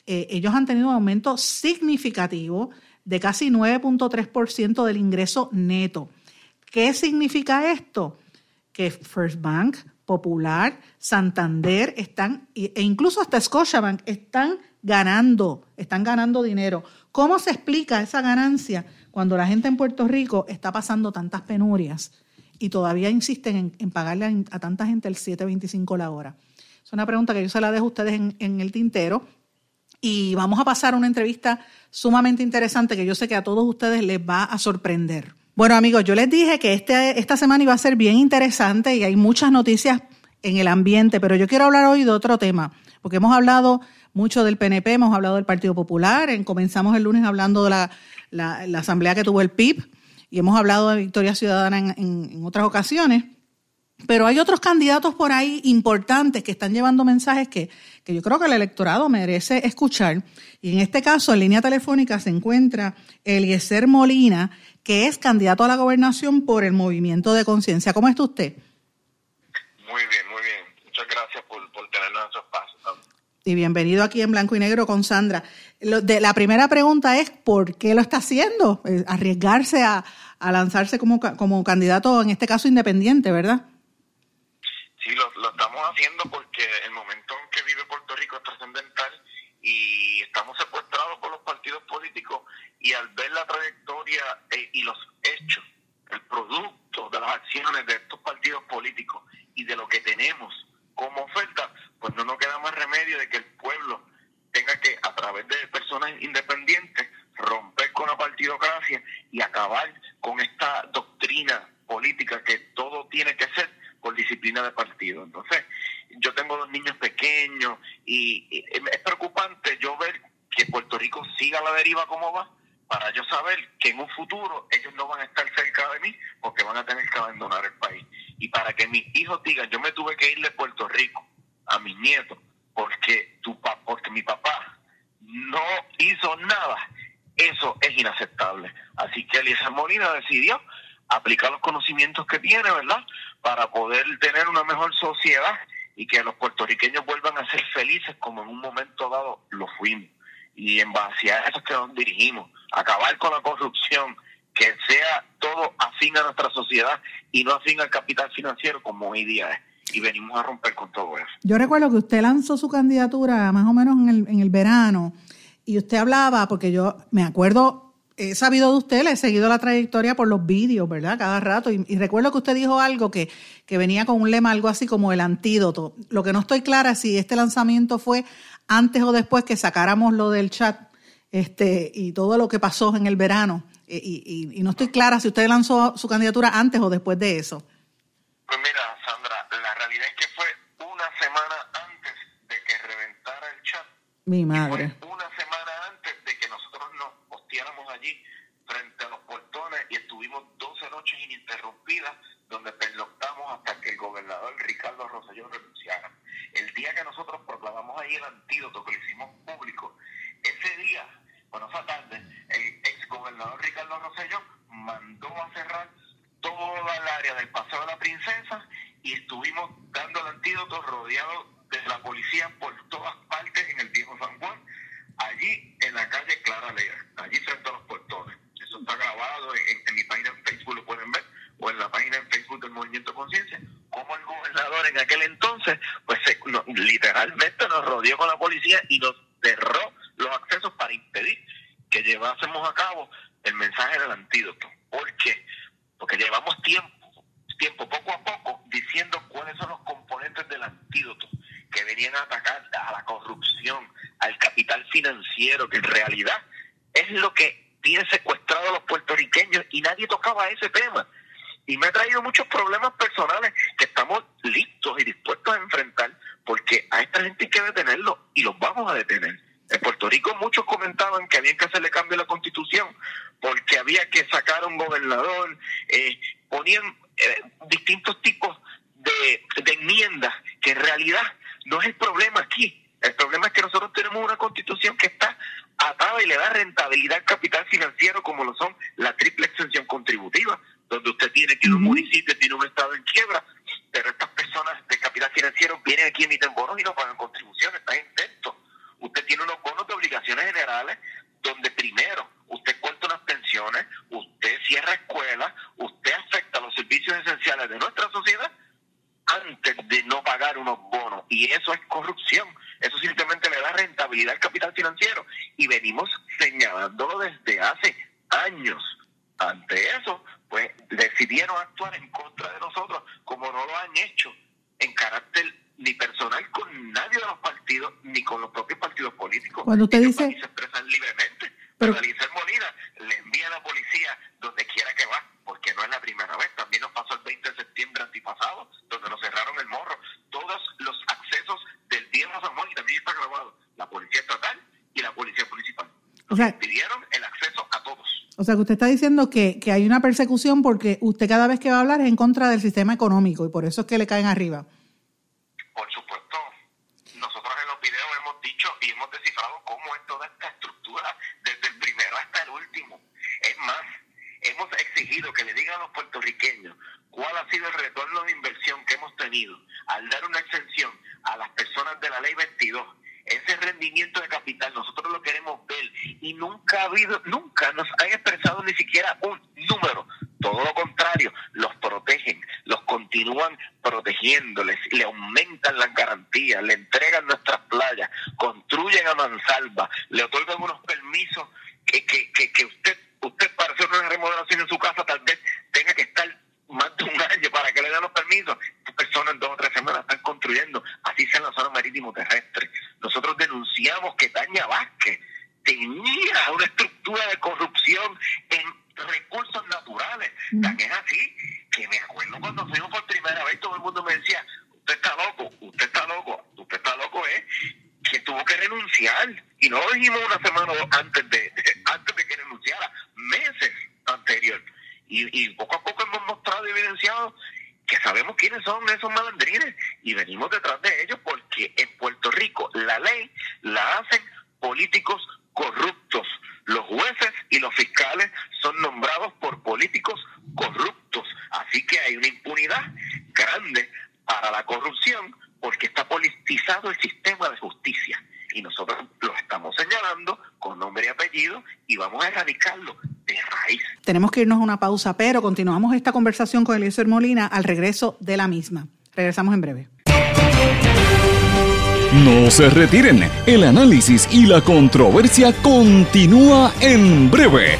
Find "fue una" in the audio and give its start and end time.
190.34-191.06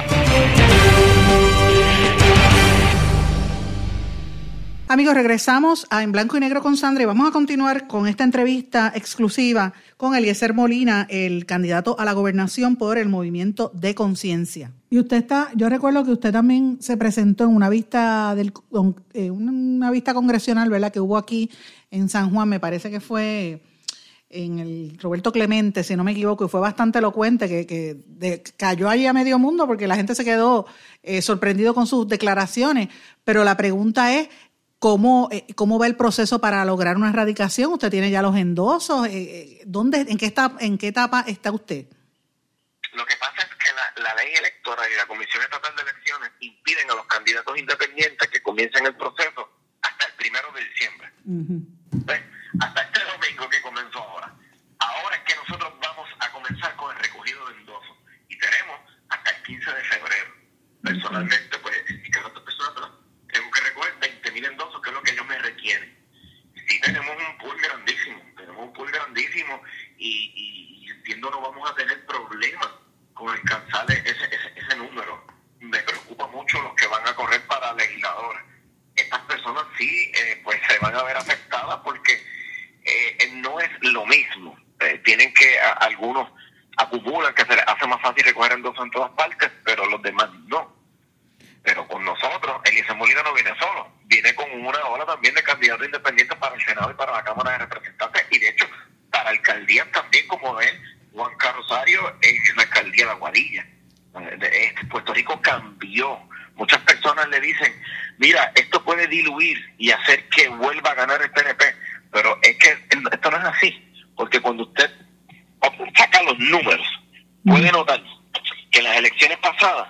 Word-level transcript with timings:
Amigos, 4.91 5.13
regresamos 5.13 5.87
a 5.89 6.03
En 6.03 6.11
Blanco 6.11 6.35
y 6.35 6.41
Negro 6.41 6.61
con 6.61 6.75
Sandra 6.75 7.03
y 7.03 7.05
vamos 7.05 7.25
a 7.25 7.31
continuar 7.31 7.87
con 7.87 8.09
esta 8.09 8.25
entrevista 8.25 8.91
exclusiva 8.93 9.71
con 9.95 10.15
Eliezer 10.15 10.53
Molina, 10.53 11.07
el 11.09 11.45
candidato 11.45 11.97
a 11.97 12.03
la 12.03 12.11
gobernación 12.11 12.75
por 12.75 12.97
el 12.97 13.07
Movimiento 13.07 13.71
de 13.73 13.95
Conciencia. 13.95 14.73
Y 14.89 14.99
usted 14.99 15.15
está, 15.15 15.47
yo 15.55 15.69
recuerdo 15.69 16.03
que 16.03 16.11
usted 16.11 16.33
también 16.33 16.79
se 16.81 16.97
presentó 16.97 17.45
en 17.45 17.51
una 17.51 17.69
vista 17.69 18.35
del, 18.35 18.51
eh, 19.13 19.31
una 19.31 19.91
vista 19.91 20.13
congresional, 20.13 20.69
¿verdad? 20.69 20.91
Que 20.91 20.99
hubo 20.99 21.15
aquí 21.15 21.49
en 21.89 22.09
San 22.09 22.29
Juan, 22.29 22.49
me 22.49 22.59
parece 22.59 22.91
que 22.91 22.99
fue 22.99 23.61
en 24.31 24.59
el 24.59 24.97
Roberto 25.01 25.31
Clemente, 25.31 25.83
si 25.83 25.95
no 25.95 26.03
me 26.03 26.11
equivoco, 26.11 26.45
y 26.45 26.49
fue 26.49 26.59
bastante 26.59 26.99
elocuente, 26.99 27.47
que, 27.47 28.43
cayó 28.57 28.89
allí 28.89 29.05
a 29.05 29.13
medio 29.13 29.39
mundo 29.39 29.67
porque 29.67 29.87
la 29.87 29.95
gente 29.95 30.15
se 30.15 30.25
quedó 30.25 30.65
eh, 31.03 31.21
sorprendido 31.21 31.73
con 31.73 31.87
sus 31.87 32.07
declaraciones. 32.07 32.89
Pero 33.23 33.43
la 33.43 33.55
pregunta 33.57 34.13
es, 34.17 34.29
¿Cómo, 34.81 35.29
eh, 35.31 35.45
¿Cómo 35.53 35.77
va 35.77 35.85
el 35.85 35.95
proceso 35.95 36.41
para 36.41 36.65
lograr 36.65 36.97
una 36.97 37.09
erradicación? 37.09 37.71
¿Usted 37.71 37.91
tiene 37.91 38.09
ya 38.09 38.23
los 38.23 38.35
endosos? 38.35 39.05
Eh, 39.05 39.11
eh, 39.13 39.61
¿Dónde, 39.67 40.07
en, 40.09 40.17
qué 40.17 40.25
etapa, 40.25 40.57
¿En 40.59 40.79
qué 40.79 40.87
etapa 40.87 41.23
está 41.27 41.51
usted? 41.51 41.85
Lo 42.93 43.05
que 43.05 43.15
pasa 43.17 43.43
es 43.43 43.49
que 43.61 44.01
la, 44.01 44.15
ley 44.15 44.33
electoral 44.33 44.89
y 44.91 44.97
la 44.97 45.05
Comisión 45.05 45.43
Estatal 45.43 45.75
de 45.75 45.83
Elecciones 45.83 46.31
impiden 46.39 46.89
a 46.89 46.95
los 46.95 47.05
candidatos 47.05 47.55
independientes 47.59 48.27
que 48.27 48.41
comiencen 48.41 48.83
el 48.87 48.95
proceso 48.95 49.47
hasta 49.83 50.07
el 50.07 50.13
primero 50.13 50.51
de 50.51 50.65
diciembre. 50.65 51.13
Hasta 52.59 52.81
este 52.81 53.01
domingo 53.05 53.47
que 53.51 53.61
comenzó 53.61 53.99
ahora. 53.99 54.33
Ahora 54.79 55.15
es 55.15 55.21
que 55.29 55.35
nosotros 55.35 55.73
vamos 55.79 56.09
a 56.17 56.31
comenzar 56.31 56.75
con 56.75 56.89
el 56.97 57.03
recogido 57.03 57.47
de 57.49 57.53
endosos 57.53 57.97
y 58.29 58.35
tenemos 58.35 58.79
hasta 59.09 59.29
el 59.29 59.43
15 59.43 59.73
de 59.73 59.83
febrero. 59.83 60.33
Personalmente, 60.81 61.59
pues, 61.59 61.77
y 61.87 62.09
que 62.09 62.17
otras 62.17 62.43
personas 62.43 62.91
tenemos 63.31 63.53
que 63.53 63.61
recoger 63.61 63.93
20 63.99 64.31
mil 64.31 64.45
endosos, 64.45 64.81
que 64.81 64.89
es 64.89 64.95
lo 64.95 65.01
que 65.03 65.11
ellos 65.11 65.25
me 65.25 65.37
requieren. 65.39 65.97
Sí 66.67 66.79
tenemos 66.81 67.15
un 67.15 67.37
pool 67.37 67.57
grandísimo, 67.61 68.21
tenemos 68.35 68.63
un 68.63 68.73
pool 68.73 68.91
grandísimo 68.91 69.61
y, 69.97 70.87
entiendo 70.89 71.29
no 71.31 71.41
vamos 71.41 71.69
a 71.69 71.75
tener 71.75 72.05
problemas 72.05 72.69
con 73.13 73.29
alcanzar 73.29 73.89
ese, 73.91 74.29
ese, 74.55 74.75
número. 74.77 75.25
Me 75.59 75.79
preocupa 75.79 76.27
mucho 76.27 76.61
los 76.61 76.73
que 76.75 76.87
van 76.87 77.07
a 77.07 77.15
correr 77.15 77.41
para 77.47 77.73
legisladores. 77.73 78.43
Estas 78.95 79.21
personas 79.21 79.63
sí, 79.77 80.11
eh, 80.13 80.41
pues 80.43 80.59
se 80.67 80.77
van 80.79 80.95
a 80.95 81.03
ver 81.03 81.17
afectadas 81.17 81.77
porque 81.83 82.13
eh, 82.83 83.31
no 83.33 83.59
es 83.59 83.69
lo 83.81 84.05
mismo. 84.05 84.57
Eh, 84.79 85.01
tienen 85.03 85.33
que, 85.33 85.59
algunos 85.59 86.29
acumulan 86.77 87.33
que 87.33 87.45
se 87.45 87.55
les 87.55 87.67
hace 87.67 87.87
más 87.87 88.01
fácil 88.01 88.23
recoger 88.23 88.53
endosos 88.53 88.83
en 88.83 88.91
todas 88.91 89.11
partes, 89.11 89.51
pero 89.63 89.85
los 89.85 90.01
demás 90.01 90.29
no 90.47 90.81
pero 91.63 91.87
con 91.87 92.03
nosotros, 92.03 92.61
Elisa 92.65 92.93
Molina 92.95 93.21
no 93.23 93.33
viene 93.33 93.51
solo, 93.59 93.91
viene 94.05 94.33
con 94.33 94.51
una 94.51 94.79
ola 94.85 95.05
también 95.05 95.35
de 95.35 95.43
candidatos 95.43 95.85
independientes 95.85 96.37
para 96.37 96.55
el 96.55 96.61
Senado 96.61 96.91
y 96.91 96.95
para 96.95 97.11
la 97.11 97.23
Cámara 97.23 97.51
de 97.51 97.57
Representantes, 97.59 98.25
y 98.31 98.39
de 98.39 98.49
hecho, 98.49 98.67
para 99.11 99.29
alcaldías 99.29 99.87
también 99.91 100.27
como 100.27 100.59
él, 100.59 100.81
Juan 101.13 101.35
Carrosario 101.37 102.15
en 102.21 102.55
la 102.55 102.63
alcaldía 102.63 103.05
de 103.05 103.11
Aguadilla. 103.11 103.65
Este, 104.31 104.73
Puerto 104.89 105.13
Rico 105.13 105.39
cambió. 105.41 106.19
Muchas 106.55 106.81
personas 106.81 107.27
le 107.29 107.39
dicen, 107.39 107.73
mira, 108.17 108.51
esto 108.55 108.83
puede 108.83 109.07
diluir 109.07 109.57
y 109.77 109.91
hacer 109.91 110.27
que 110.29 110.47
vuelva 110.49 110.91
a 110.91 110.95
ganar 110.95 111.21
el 111.21 111.31
PNP, 111.31 111.75
pero 112.11 112.39
es 112.41 112.57
que 112.57 112.77
esto 112.89 113.31
no 113.31 113.37
es 113.37 113.43
así, 113.43 113.93
porque 114.15 114.39
cuando 114.39 114.63
usted 114.63 114.89
saca 115.95 116.23
los 116.23 116.37
números, 116.39 116.87
puede 117.45 117.71
notar 117.71 118.01
que 118.71 118.79
en 118.79 118.85
las 118.85 118.97
elecciones 118.97 119.37
pasadas 119.37 119.89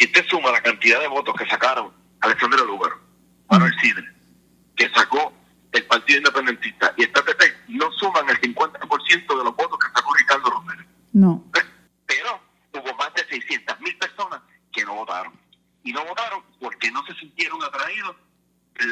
si 0.00 0.06
usted 0.06 0.24
suma 0.28 0.50
la 0.50 0.62
cantidad 0.62 0.98
de 0.98 1.08
votos 1.08 1.34
que 1.36 1.46
sacaron 1.46 1.92
Alexandre 2.22 2.64
Lugar, 2.64 2.90
Manuel 3.50 3.74
Sidre, 3.82 4.10
que 4.74 4.88
sacó 4.88 5.30
el 5.72 5.84
Partido 5.84 6.20
Independentista 6.20 6.94
y 6.96 7.02
esta 7.02 7.22
PP, 7.22 7.44
no 7.68 7.92
suman 7.92 8.26
el 8.30 8.40
50% 8.40 9.38
de 9.38 9.44
los 9.44 9.54
votos 9.54 9.78
que 9.78 9.92
sacó 9.94 10.14
Ricardo 10.14 10.50
Romero. 10.50 10.84
No. 11.12 11.44
Pero 12.06 12.40
600 13.28 13.80
mil 13.80 13.96
personas 13.98 14.40
que 14.72 14.84
no 14.86 14.94
votaron. 14.94 15.34
Y 15.84 15.92
no 15.92 16.02
votaron 16.06 16.42
porque 16.58 16.90
no 16.90 17.04
se 17.04 17.14
sintieron 17.16 17.62
atraídos 17.62 18.16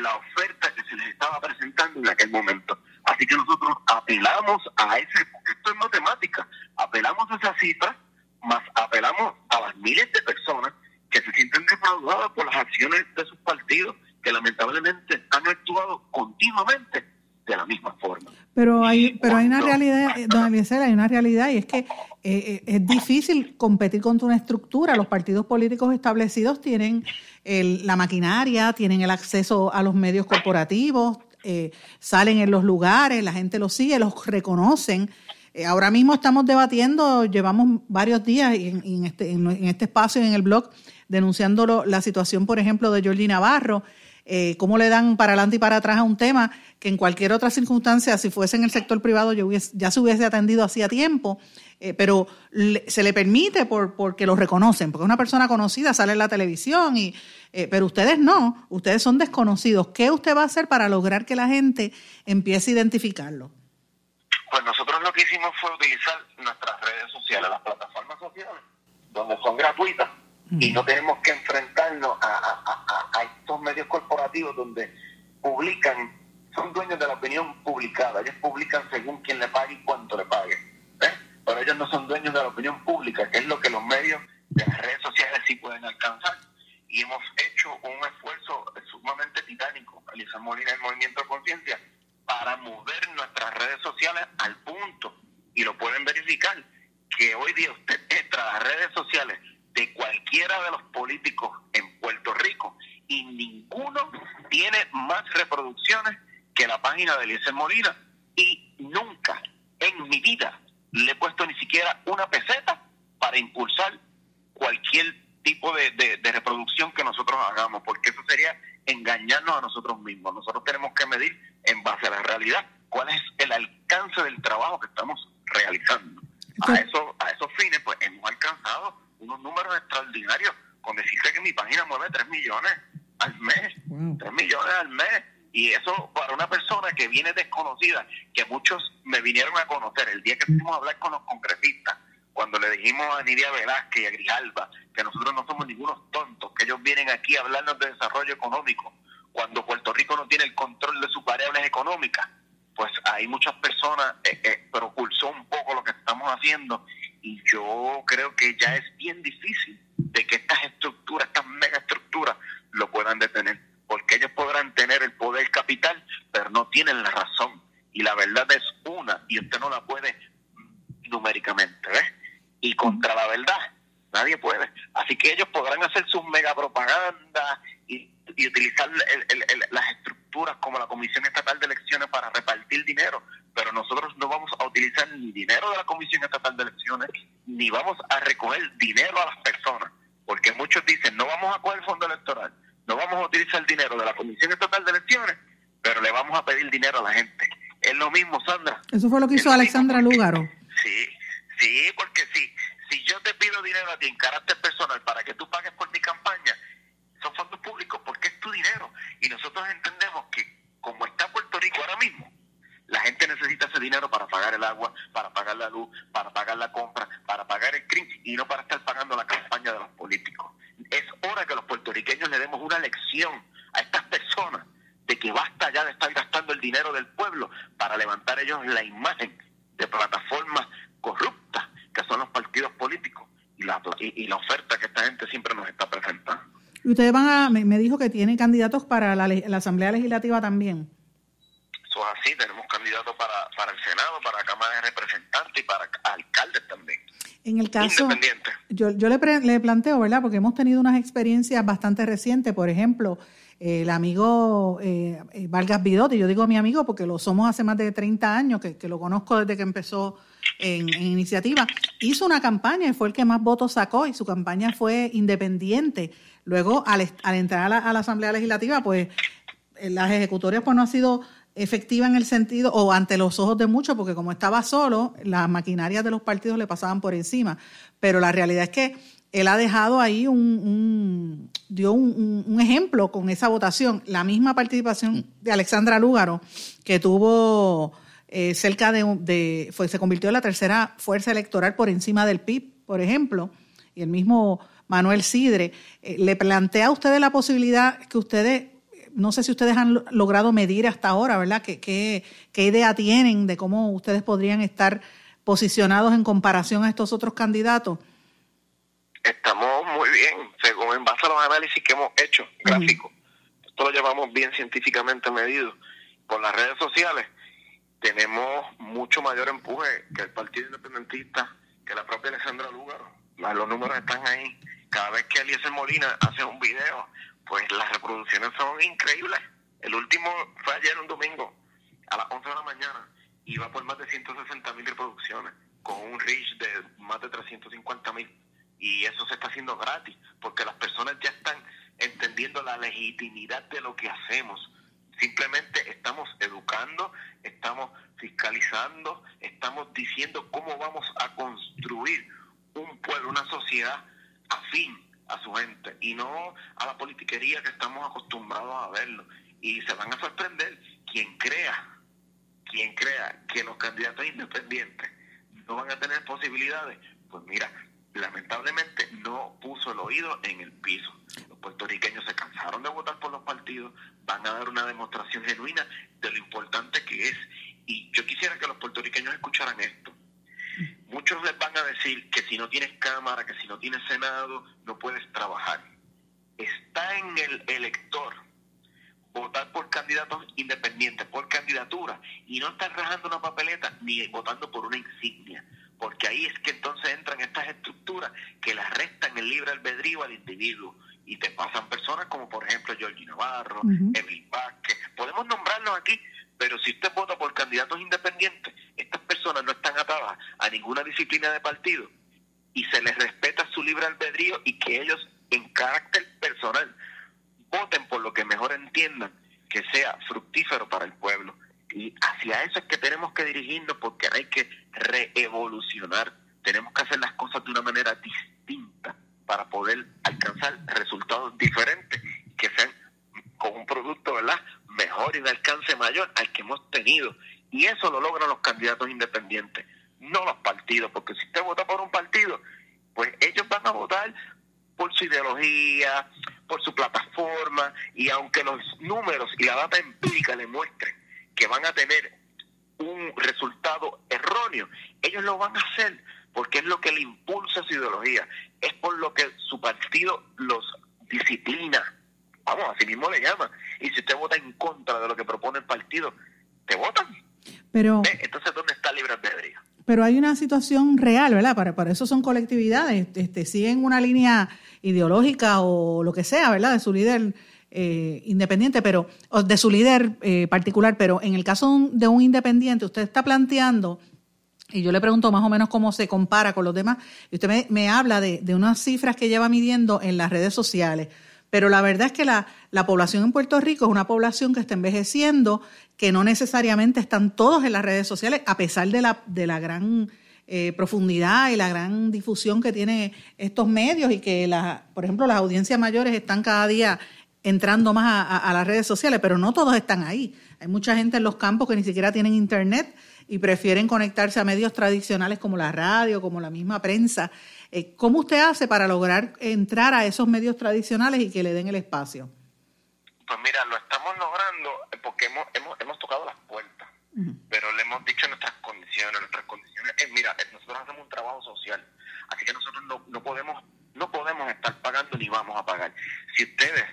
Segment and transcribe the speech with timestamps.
[0.03, 2.79] la oferta que se les estaba presentando en aquel momento.
[3.05, 7.97] Así que nosotros apelamos a ese, porque esto es matemática, apelamos a esa cifra,
[8.43, 10.73] más apelamos a las miles de personas
[11.11, 17.18] que se sienten defraudadas por las acciones de sus partidos, que lamentablemente han actuado continuamente
[17.49, 18.31] de la misma forma.
[18.55, 21.87] Pero hay, pero hay una realidad, don Eliezer, hay una realidad y es que eh,
[22.23, 24.95] eh, es difícil competir contra una estructura.
[24.97, 27.05] Los partidos políticos establecidos tienen
[27.45, 33.33] la maquinaria, tienen el acceso a los medios corporativos, eh, salen en los lugares, la
[33.33, 35.09] gente los sigue, los reconocen.
[35.67, 40.71] ahora mismo estamos debatiendo, llevamos varios días en, este, en, este espacio, en el blog,
[41.09, 43.83] denunciando la situación, por ejemplo, de Jordi Navarro,
[44.31, 47.33] eh, cómo le dan para adelante y para atrás a un tema que en cualquier
[47.33, 51.39] otra circunstancia, si fuese en el sector privado, yo ya se hubiese atendido hacía tiempo,
[51.81, 52.27] eh, pero
[52.87, 56.99] se le permite por, porque lo reconocen, porque una persona conocida sale en la televisión,
[56.99, 57.15] y,
[57.55, 59.89] eh, pero ustedes no, ustedes son desconocidos.
[59.89, 61.95] ¿Qué usted va a hacer para lograr que la gente
[62.27, 63.51] empiece a identificarlo?
[64.51, 68.63] Pues nosotros lo que hicimos fue utilizar nuestras redes sociales, las plataformas sociales,
[69.11, 70.09] donde son gratuitas
[70.51, 74.95] y no tenemos que enfrentarnos a, estos medios corporativos donde
[75.43, 76.13] publican,
[76.55, 80.25] son dueños de la opinión publicada, ellos publican según quien le pague y cuánto le
[80.27, 81.13] pague, ¿eh?
[81.45, 84.21] pero ellos no son dueños de la opinión pública, que es lo que los medios
[84.51, 86.39] de las redes sociales sí pueden alcanzar.
[86.91, 91.79] Y hemos hecho un esfuerzo sumamente titánico, Elisa Molina, el Movimiento de Conciencia,
[92.25, 95.15] para mover nuestras redes sociales al punto,
[95.55, 96.63] y lo pueden verificar,
[97.17, 99.39] que hoy día usted entra a las redes sociales
[99.79, 104.11] de cualquiera de los políticos en Puerto Rico y ninguno
[104.51, 106.19] tiene más reproducciones
[106.53, 107.97] que la página de Eliezer Molina
[108.35, 109.41] y nunca
[109.79, 110.59] en mi vida
[110.91, 112.83] le he puesto ni siquiera una peseta
[113.21, 114.01] para impulsar
[114.53, 115.15] cualquier
[115.45, 120.35] tipo de, de, reproducción que nosotros hagamos, porque eso sería engañarnos a nosotros mismos.
[120.35, 124.81] Nosotros tenemos que medir en base a la realidad cuál es el alcance del trabajo
[124.81, 126.21] que estamos realizando.
[126.67, 131.53] A, eso, a esos fines, pues hemos alcanzado unos números extraordinarios con decirte que mi
[131.53, 132.73] página mueve 3 millones
[133.19, 133.75] al mes,
[134.19, 135.25] 3 millones al mes.
[135.53, 140.23] Y eso para una persona que viene desconocida, que muchos me vinieron a conocer el
[140.23, 141.97] día que fuimos a hablar con los congresistas,
[142.33, 146.53] cuando le dijimos a Nidia Velázquez y a Grijalba que nosotros no somos ningunos tontos,
[146.57, 148.93] que ellos vienen aquí a hablarnos de desarrollo económico,
[149.33, 152.29] cuando Puerto Rico no tiene el control de sus variables económicas,
[152.75, 156.87] pues hay muchas personas eh, eh, propulsó un poco lo que estamos haciendo
[157.23, 162.37] y yo creo que ya es bien difícil de que estas estructuras, estas megaestructuras,
[162.73, 167.63] lo puedan detener, porque ellos podrán tener el poder capital, pero no tienen la razón.
[167.93, 170.15] Y la verdad es una, y usted no la puede
[171.09, 172.15] numéricamente, ¿ves?
[172.61, 173.73] Y contra la verdad,
[174.13, 174.71] nadie puede.
[174.95, 177.78] Así que ellos podrán hacer sus megapropaganda y,
[178.37, 178.91] y utilizar
[179.71, 183.23] las estructuras como la Comisión Estatal de Elecciones para repartir dinero,
[183.55, 187.11] pero nosotros no vamos a utilizar ni dinero de la Comisión Estatal de Elecciones,
[187.47, 189.91] ni vamos a recoger dinero a las personas,
[190.27, 192.53] porque muchos dicen, no vamos a coger el fondo electoral,
[192.87, 195.37] no vamos a utilizar el dinero de la Comisión Estatal de Elecciones,
[195.83, 197.49] pero le vamos a pedir dinero a la gente.
[197.81, 198.81] Es lo mismo, Sandra.
[198.91, 200.49] Eso fue lo que hizo Alexandra Lúgaro.
[200.83, 201.07] Sí,
[201.59, 202.53] sí, porque si,
[202.91, 205.91] si yo te pido dinero a ti en carácter personal para que tú pagues por
[205.93, 206.55] mi campaña,
[207.23, 208.18] son fondos públicos porque
[208.51, 208.93] dinero.
[209.21, 212.33] Y nosotros entendemos que como está Puerto Rico ahora mismo,
[212.87, 216.57] la gente necesita ese dinero para pagar el agua, para pagar la luz, para pagar
[216.57, 219.89] la compra, para pagar el crimen y no para estar pagando la campaña de los
[219.91, 220.53] políticos.
[220.91, 224.65] Es hora que los puertorriqueños le demos una lección a estas personas
[225.05, 228.83] de que basta ya de estar gastando el dinero del pueblo para levantar ellos la
[228.83, 229.37] imagen
[229.77, 230.67] de plataformas
[231.01, 233.65] corruptas que son los partidos políticos y,
[234.27, 236.58] la oferta que esta gente siempre nos está presentando.
[236.85, 240.89] Y ustedes van a, me, dijo que tienen candidatos para la Asamblea Legislativa también
[242.05, 246.67] así, tenemos candidatos para, para el Senado, para la Cámara de Representantes y para alcaldes
[246.69, 247.01] también.
[247.45, 248.09] En el caso,
[248.69, 250.21] yo, yo le, le planteo, ¿verdad?
[250.21, 253.19] Porque hemos tenido unas experiencias bastante recientes, por ejemplo,
[253.59, 257.77] el amigo eh, eh, Vargas Bidotti, yo digo mi amigo porque lo somos hace más
[257.77, 260.17] de 30 años, que, lo conozco desde que empezó
[260.59, 261.67] en, iniciativa,
[262.01, 266.13] hizo una campaña y fue el que más votos sacó y su campaña fue independiente.
[266.45, 269.09] Luego, al, al entrar a la, Asamblea Legislativa, pues
[269.83, 271.23] las ejecutorias pues no ha sido
[271.55, 275.49] efectiva en el sentido, o ante los ojos de muchos, porque como estaba solo, las
[275.49, 277.59] maquinarias de los partidos le pasaban por encima.
[278.01, 278.97] Pero la realidad es que
[279.33, 284.03] él ha dejado ahí un, dio un, ejemplo con esa votación.
[284.07, 286.41] La misma participación de Alexandra Lúgaro,
[286.85, 287.93] que tuvo
[288.29, 292.41] eh, cerca de, de fue, se convirtió en la tercera fuerza electoral por encima del
[292.41, 293.51] PIB, por ejemplo,
[293.95, 295.73] y el mismo Manuel Sidre.
[296.03, 298.67] Eh, ¿Le plantea a ustedes la posibilidad que ustedes,
[299.15, 301.63] no sé si ustedes han logrado medir hasta ahora, ¿verdad?
[301.63, 305.01] ¿Qué, qué, qué idea tienen de cómo ustedes podrían estar
[305.43, 307.99] posicionados en comparación a estos otros candidatos?
[309.23, 313.11] Estamos muy bien, según en base a los análisis que hemos hecho, gráficos.
[313.67, 315.73] Esto lo llevamos bien científicamente medido.
[316.27, 317.25] Por las redes sociales
[318.01, 323.13] tenemos mucho mayor empuje que el Partido Independentista, que la propia Alessandra Lúgaro.
[323.37, 324.61] Los números están ahí.
[324.91, 327.09] Cada vez que Eliezer Molina hace un video,
[327.47, 329.41] pues las reproducciones son increíbles.
[329.81, 330.31] El último
[330.65, 331.55] fue ayer, un domingo,
[332.11, 333.09] a las 11 de la mañana.
[333.45, 338.31] Iba por más de 160 mil reproducciones, con un reach de más de 350 mil.
[338.79, 341.57] Y eso se está haciendo gratis, porque las personas ya están
[341.99, 344.61] entendiendo la legitimidad de lo que hacemos.
[345.19, 352.29] Simplemente estamos educando, estamos fiscalizando, estamos diciendo cómo vamos a construir
[352.75, 354.05] un pueblo, una sociedad
[354.49, 359.27] afín a su gente y no a la politiquería que estamos acostumbrados a verlo.
[359.61, 361.99] Y se van a sorprender quien crea,
[362.65, 365.11] quien crea que los candidatos independientes
[365.67, 366.99] no van a tener posibilidades.
[367.29, 367.71] Pues mira,
[368.15, 371.13] lamentablemente no puso el oído en el piso.
[371.49, 373.93] Los puertorriqueños se cansaron de votar por los partidos,
[374.25, 375.87] van a dar una demostración genuina
[376.21, 377.37] de lo importante que es.
[377.87, 380.13] Y yo quisiera que los puertorriqueños escucharan esto.
[381.09, 384.65] Muchos les van a decir que si no tienes cámara, que si no tienes senado,
[384.85, 385.83] no puedes trabajar.
[386.57, 388.35] Está en el elector
[389.33, 394.87] votar por candidatos independientes, por candidatura, y no estar rajando una papeleta ni votando por
[394.87, 395.65] una insignia,
[395.99, 398.31] porque ahí es que entonces entran estas estructuras
[398.61, 400.97] que las restan el libre albedrío al individuo.
[401.27, 406.19] Y te pasan personas como por ejemplo Georgie Navarro, Emil Vázquez, podemos nombrarlos aquí,
[406.57, 411.53] pero si usted vota por candidatos independientes, estas personas no están atadas a ninguna disciplina
[411.53, 412.11] de partido
[412.73, 416.95] y se les respeta su libre albedrío y que ellos en carácter personal
[417.71, 419.33] voten por lo que mejor entiendan
[419.69, 421.55] que sea fructífero para el pueblo.
[421.91, 426.33] Y hacia eso es que tenemos que dirigirnos porque hay que reevolucionar.
[426.63, 432.21] Tenemos que hacer las cosas de una manera distinta para poder alcanzar resultados diferentes
[432.57, 432.91] que sean
[433.57, 437.35] con un producto verdad mejor y de alcance mayor al que hemos tenido.
[437.71, 439.87] Y eso lo logran los candidatos independientes,
[440.21, 442.61] no los partidos, porque si usted vota por un partido,
[443.15, 444.35] pues ellos van a votar
[444.97, 446.29] por su ideología,
[446.67, 451.15] por su plataforma, y aunque los números y la data empírica le muestren
[451.59, 452.33] que van a tener
[452.99, 454.89] un resultado erróneo,
[455.23, 458.49] ellos lo van a hacer porque es lo que le impulsa su ideología,
[458.81, 460.85] es por lo que su partido los
[461.31, 462.03] disciplina.
[462.65, 463.71] Vamos, así mismo le llama.
[464.01, 466.33] Y si usted vota en contra de lo que propone el partido,
[466.87, 467.27] te votan.
[467.93, 469.79] Pero, Entonces, ¿dónde está libre albedrío?
[470.05, 471.77] Pero hay una situación real, ¿verdad?
[471.77, 473.29] Para, para eso son colectividades.
[473.35, 474.69] Este, siguen una línea
[475.03, 476.93] ideológica o lo que sea, ¿verdad?
[476.93, 477.55] De su líder
[477.91, 481.17] eh, independiente, pero o de su líder eh, particular.
[481.17, 484.19] Pero en el caso de un independiente, usted está planteando,
[484.91, 487.19] y yo le pregunto más o menos cómo se compara con los demás,
[487.51, 491.29] y usted me, habla de, de unas cifras que lleva midiendo en las redes sociales.
[491.71, 494.81] Pero la verdad es que la, la, población en Puerto Rico es una población que
[494.81, 495.83] está envejeciendo,
[496.17, 499.79] que no necesariamente están todos en las redes sociales, a pesar de la, de la
[499.79, 500.31] gran
[500.71, 505.47] eh, profundidad y la gran difusión que tienen estos medios y que, la, por ejemplo,
[505.47, 507.19] las audiencias mayores están cada día
[507.69, 510.59] entrando más a, a, a las redes sociales, pero no todos están ahí.
[510.81, 513.15] Hay mucha gente en los campos que ni siquiera tienen internet
[513.49, 517.51] y prefieren conectarse a medios tradicionales como la radio, como la misma prensa.
[517.91, 521.89] Eh, ¿Cómo usted hace para lograr entrar a esos medios tradicionales y que le den
[521.89, 522.51] el espacio?
[523.47, 524.91] Pues mira, lo estamos logrando
[525.23, 527.57] porque hemos, hemos, hemos tocado las puertas, uh -huh.
[527.71, 529.41] pero le hemos dicho nuestras condiciones.
[529.41, 532.05] Nuestras condiciones es, mira, nosotros hacemos un trabajo social,
[532.49, 533.83] así que nosotros no, no podemos
[534.15, 536.13] no podemos estar pagando ni vamos a pagar.
[536.57, 537.05] Si ustedes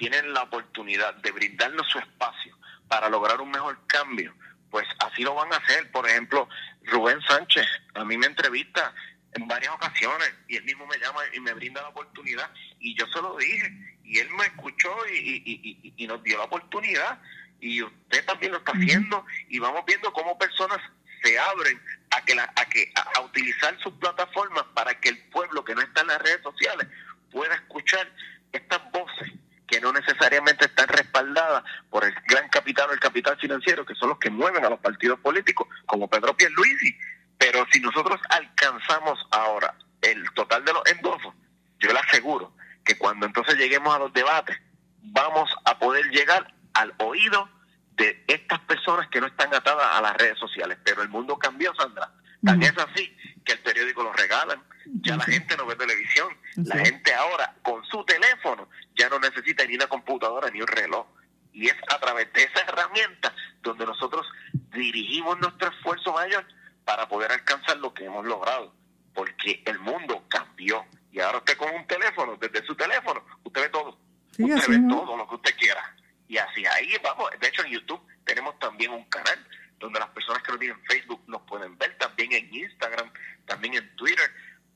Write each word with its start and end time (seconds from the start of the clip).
tienen 0.00 0.32
la 0.32 0.44
oportunidad 0.44 1.14
de 1.16 1.30
brindarnos 1.30 1.86
su 1.90 1.98
espacio 1.98 2.56
para 2.88 3.10
lograr 3.10 3.38
un 3.38 3.50
mejor 3.50 3.78
cambio, 3.86 4.34
pues 4.70 4.86
así 4.98 5.22
lo 5.22 5.34
van 5.34 5.52
a 5.52 5.58
hacer. 5.58 5.92
Por 5.92 6.08
ejemplo, 6.08 6.48
Rubén 6.84 7.20
Sánchez, 7.20 7.66
a 7.94 8.02
mí 8.06 8.16
me 8.16 8.26
entrevista 8.26 8.94
en 9.34 9.46
varias 9.46 9.74
ocasiones 9.74 10.32
y 10.48 10.56
él 10.56 10.64
mismo 10.64 10.86
me 10.86 10.98
llama 10.98 11.20
y 11.34 11.40
me 11.40 11.52
brinda 11.52 11.82
la 11.82 11.88
oportunidad. 11.88 12.50
Y 12.78 12.96
yo 12.98 13.06
se 13.08 13.20
lo 13.20 13.36
dije 13.36 13.98
y 14.02 14.18
él 14.20 14.30
me 14.30 14.44
escuchó 14.46 14.90
y, 15.12 15.18
y, 15.18 15.82
y, 15.82 15.94
y 15.98 16.06
nos 16.06 16.22
dio 16.22 16.38
la 16.38 16.44
oportunidad. 16.44 17.20
Y 17.60 17.82
usted 17.82 18.24
también 18.24 18.52
lo 18.52 18.58
está 18.58 18.72
haciendo 18.72 19.26
y 19.50 19.58
vamos 19.58 19.84
viendo 19.86 20.10
cómo 20.14 20.38
personas 20.38 20.78
se 21.22 21.38
abren 21.38 21.78
a 22.12 22.24
que, 22.24 22.34
la, 22.34 22.50
a, 22.56 22.64
que 22.64 22.90
a, 22.94 23.18
a, 23.18 23.20
utilizar 23.20 23.78
sus 23.80 23.92
plataformas 23.96 24.64
para 24.72 24.98
que 24.98 25.10
el 25.10 25.18
pueblo 25.24 25.62
que 25.62 25.74
no 25.74 25.82
está 25.82 26.00
en 26.00 26.06
las 26.06 26.22
redes 26.22 26.42
sociales 26.42 26.88
pueda 27.30 27.54
escuchar 27.54 28.10
estas 28.50 28.80
voces 28.92 29.30
que 29.70 29.80
no 29.80 29.92
necesariamente 29.92 30.66
están 30.66 30.88
respaldadas 30.88 31.62
por 31.88 32.04
el 32.04 32.12
gran 32.26 32.48
capital 32.48 32.90
o 32.90 32.92
el 32.92 32.98
capital 32.98 33.38
financiero, 33.38 33.86
que 34.20 34.30
mueven 34.30 34.64
a 34.64 34.70
los 34.70 34.78
partidos 34.80 35.18
políticos, 35.20 35.68
como 35.86 36.08
Pedro 36.08 36.36
Pierluisi. 36.36 36.96
Pero 37.38 37.64
si 37.72 37.80
nosotros 37.80 38.20
alcanzamos 38.28 39.18
ahora 39.30 39.74
el 40.02 40.30
total 40.34 40.64
de 40.64 40.72
los 40.72 40.82
endosos, 40.86 41.34
yo 41.78 41.92
le 41.92 41.98
aseguro 41.98 42.54
que 42.84 42.98
cuando 42.98 43.26
entonces 43.26 43.56
lleguemos 43.56 43.94
a 43.94 43.98
los 43.98 44.12
debates, 44.12 44.58
vamos 45.02 45.50
a 45.64 45.78
poder 45.78 46.06
llegar 46.10 46.52
al 46.74 46.94
oído 46.98 47.48
de 47.92 48.24
estas 48.26 48.60
personas 48.60 49.08
que 49.08 49.20
no 49.20 49.26
están 49.26 49.54
atadas 49.54 49.86
a 49.92 50.00
las 50.00 50.16
redes 50.16 50.38
sociales. 50.38 50.78
Pero 50.84 51.02
el 51.02 51.08
mundo 51.08 51.38
cambió, 51.38 51.74
Sandra. 51.74 52.10
Tan 52.44 52.56
uh 52.56 52.60
-huh. 52.60 52.64
es 52.64 52.78
así 52.78 53.16
que 53.44 53.52
el 53.52 53.58
periódico 53.58 54.02
lo 54.02 54.12
regalan, 54.12 54.62
ya 55.02 55.16
la 55.16 55.24
gente 55.24 55.56
no 55.56 55.66
ve 55.66 55.76
televisión, 55.76 56.28
La 56.56 56.78
gente 56.78 57.14
ahora 57.14 57.54
con 57.62 57.84
su 57.84 58.04
teléfono 58.04 58.68
ya 58.94 59.08
no 59.08 59.18
necesita 59.18 59.64
ni 59.64 59.74
una 59.74 59.86
computadora 59.86 60.50
ni 60.50 60.60
un 60.60 60.66
reloj. 60.66 61.06
Y 61.52 61.68
es 61.68 61.76
a 61.88 61.98
través 61.98 62.32
de 62.32 62.44
esa 62.44 62.60
herramienta 62.60 63.34
donde 63.62 63.84
nosotros 63.84 64.26
dirigimos 64.52 65.38
nuestro 65.38 65.68
esfuerzo 65.68 66.12
mayor 66.12 66.46
para 66.84 67.08
poder 67.08 67.32
alcanzar 67.32 67.76
lo 67.78 67.92
que 67.92 68.04
hemos 68.04 68.24
logrado. 68.24 68.74
Porque 69.14 69.62
el 69.66 69.78
mundo 69.78 70.24
cambió. 70.28 70.86
Y 71.12 71.20
ahora 71.20 71.38
usted 71.38 71.56
con 71.56 71.74
un 71.74 71.86
teléfono, 71.86 72.36
desde 72.36 72.64
su 72.66 72.74
teléfono, 72.74 73.24
usted 73.44 73.62
ve 73.62 73.68
todo. 73.68 73.98
usted 74.38 74.68
ve 74.68 74.88
todo 74.88 75.16
lo 75.16 75.28
que 75.28 75.34
usted 75.34 75.56
quiera. 75.56 75.96
Y 76.28 76.38
así 76.38 76.64
ahí 76.64 76.94
vamos. 77.02 77.28
De 77.40 77.48
hecho, 77.48 77.64
en 77.64 77.72
YouTube 77.72 78.00
tenemos 78.24 78.56
también 78.60 78.92
un 78.92 79.04
canal 79.06 79.38
donde 79.80 79.98
las 79.98 80.10
personas 80.10 80.42
que 80.42 80.52
no 80.52 80.58
tienen 80.58 80.80
Facebook 80.84 81.22
nos 81.26 81.42
pueden 81.42 81.76
ver, 81.78 81.96
también 81.98 82.32
en 82.32 82.54
Instagram, 82.54 83.10
también 83.46 83.74
en 83.74 83.96
Twitter. 83.96 84.30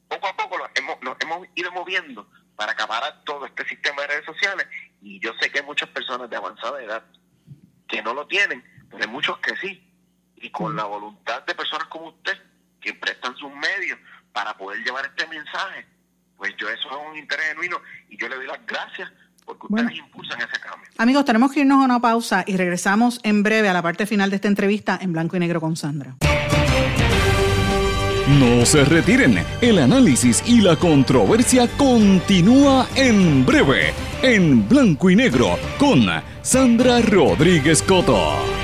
Poco 0.09 0.26
a 0.26 0.36
poco 0.36 0.57
hemos, 0.74 1.01
nos 1.03 1.16
hemos 1.20 1.47
ido 1.55 1.70
moviendo 1.70 2.28
para 2.57 2.72
acabar 2.72 3.22
todo 3.24 3.47
este 3.47 3.68
sistema 3.68 4.03
de 4.03 4.09
redes 4.09 4.24
sociales 4.24 4.66
y 5.01 5.20
yo 5.20 5.32
sé 5.40 5.51
que 5.51 5.61
hay 5.61 5.64
muchas 5.64 5.88
personas 5.90 6.28
de 6.28 6.36
avanzada 6.36 6.82
edad 6.82 7.05
que 7.86 8.03
no 8.03 8.14
lo 8.14 8.26
tienen, 8.26 8.64
pero 8.90 9.05
hay 9.05 9.11
muchos 9.11 9.38
que 9.38 9.55
sí. 9.57 9.80
Y 10.36 10.51
con 10.51 10.74
la 10.74 10.84
voluntad 10.84 11.42
de 11.45 11.55
personas 11.55 11.86
como 11.88 12.09
usted, 12.09 12.36
que 12.80 12.95
prestan 12.95 13.36
sus 13.36 13.53
medios 13.53 13.99
para 14.32 14.57
poder 14.57 14.82
llevar 14.82 15.07
este 15.07 15.26
mensaje, 15.28 15.86
pues 16.36 16.55
yo 16.57 16.68
eso 16.68 16.88
es 16.90 17.11
un 17.11 17.16
interés 17.16 17.47
genuino 17.47 17.80
y 18.09 18.16
yo 18.16 18.28
le 18.28 18.36
doy 18.36 18.47
las 18.47 18.64
gracias 18.66 19.11
porque 19.45 19.66
ustedes 19.68 19.97
impulsan 19.99 20.40
ese 20.40 20.61
cambio. 20.61 20.88
Amigos, 20.99 21.24
tenemos 21.24 21.53
que 21.53 21.61
irnos 21.61 21.84
a 21.84 21.84
pausa 22.01 22.45
y 22.47 22.57
regresamos 22.57 23.20
en 23.22 23.42
breve 23.42 23.68
a 23.68 23.72
la 23.72 23.82
parte 23.82 24.07
final 24.07 24.30
de 24.30 24.36
esta 24.36 24.49
entrevista 24.49 24.99
en 25.01 25.12
blanco 25.12 25.36
y 25.36 25.40
negro 25.40 25.61
con 25.61 25.76
Sandra. 25.76 26.16
No 28.28 28.64
se 28.64 28.84
retiren, 28.86 29.38
el 29.61 29.78
análisis 29.78 30.42
y 30.47 30.62
la 30.62 30.76
controversia 30.76 31.68
continúa 31.76 32.86
en 32.95 33.45
breve, 33.45 33.92
en 34.22 34.66
blanco 34.66 35.11
y 35.11 35.16
negro, 35.16 35.59
con 35.78 36.07
Sandra 36.40 37.03
Rodríguez 37.03 37.82
Coto. 37.82 38.64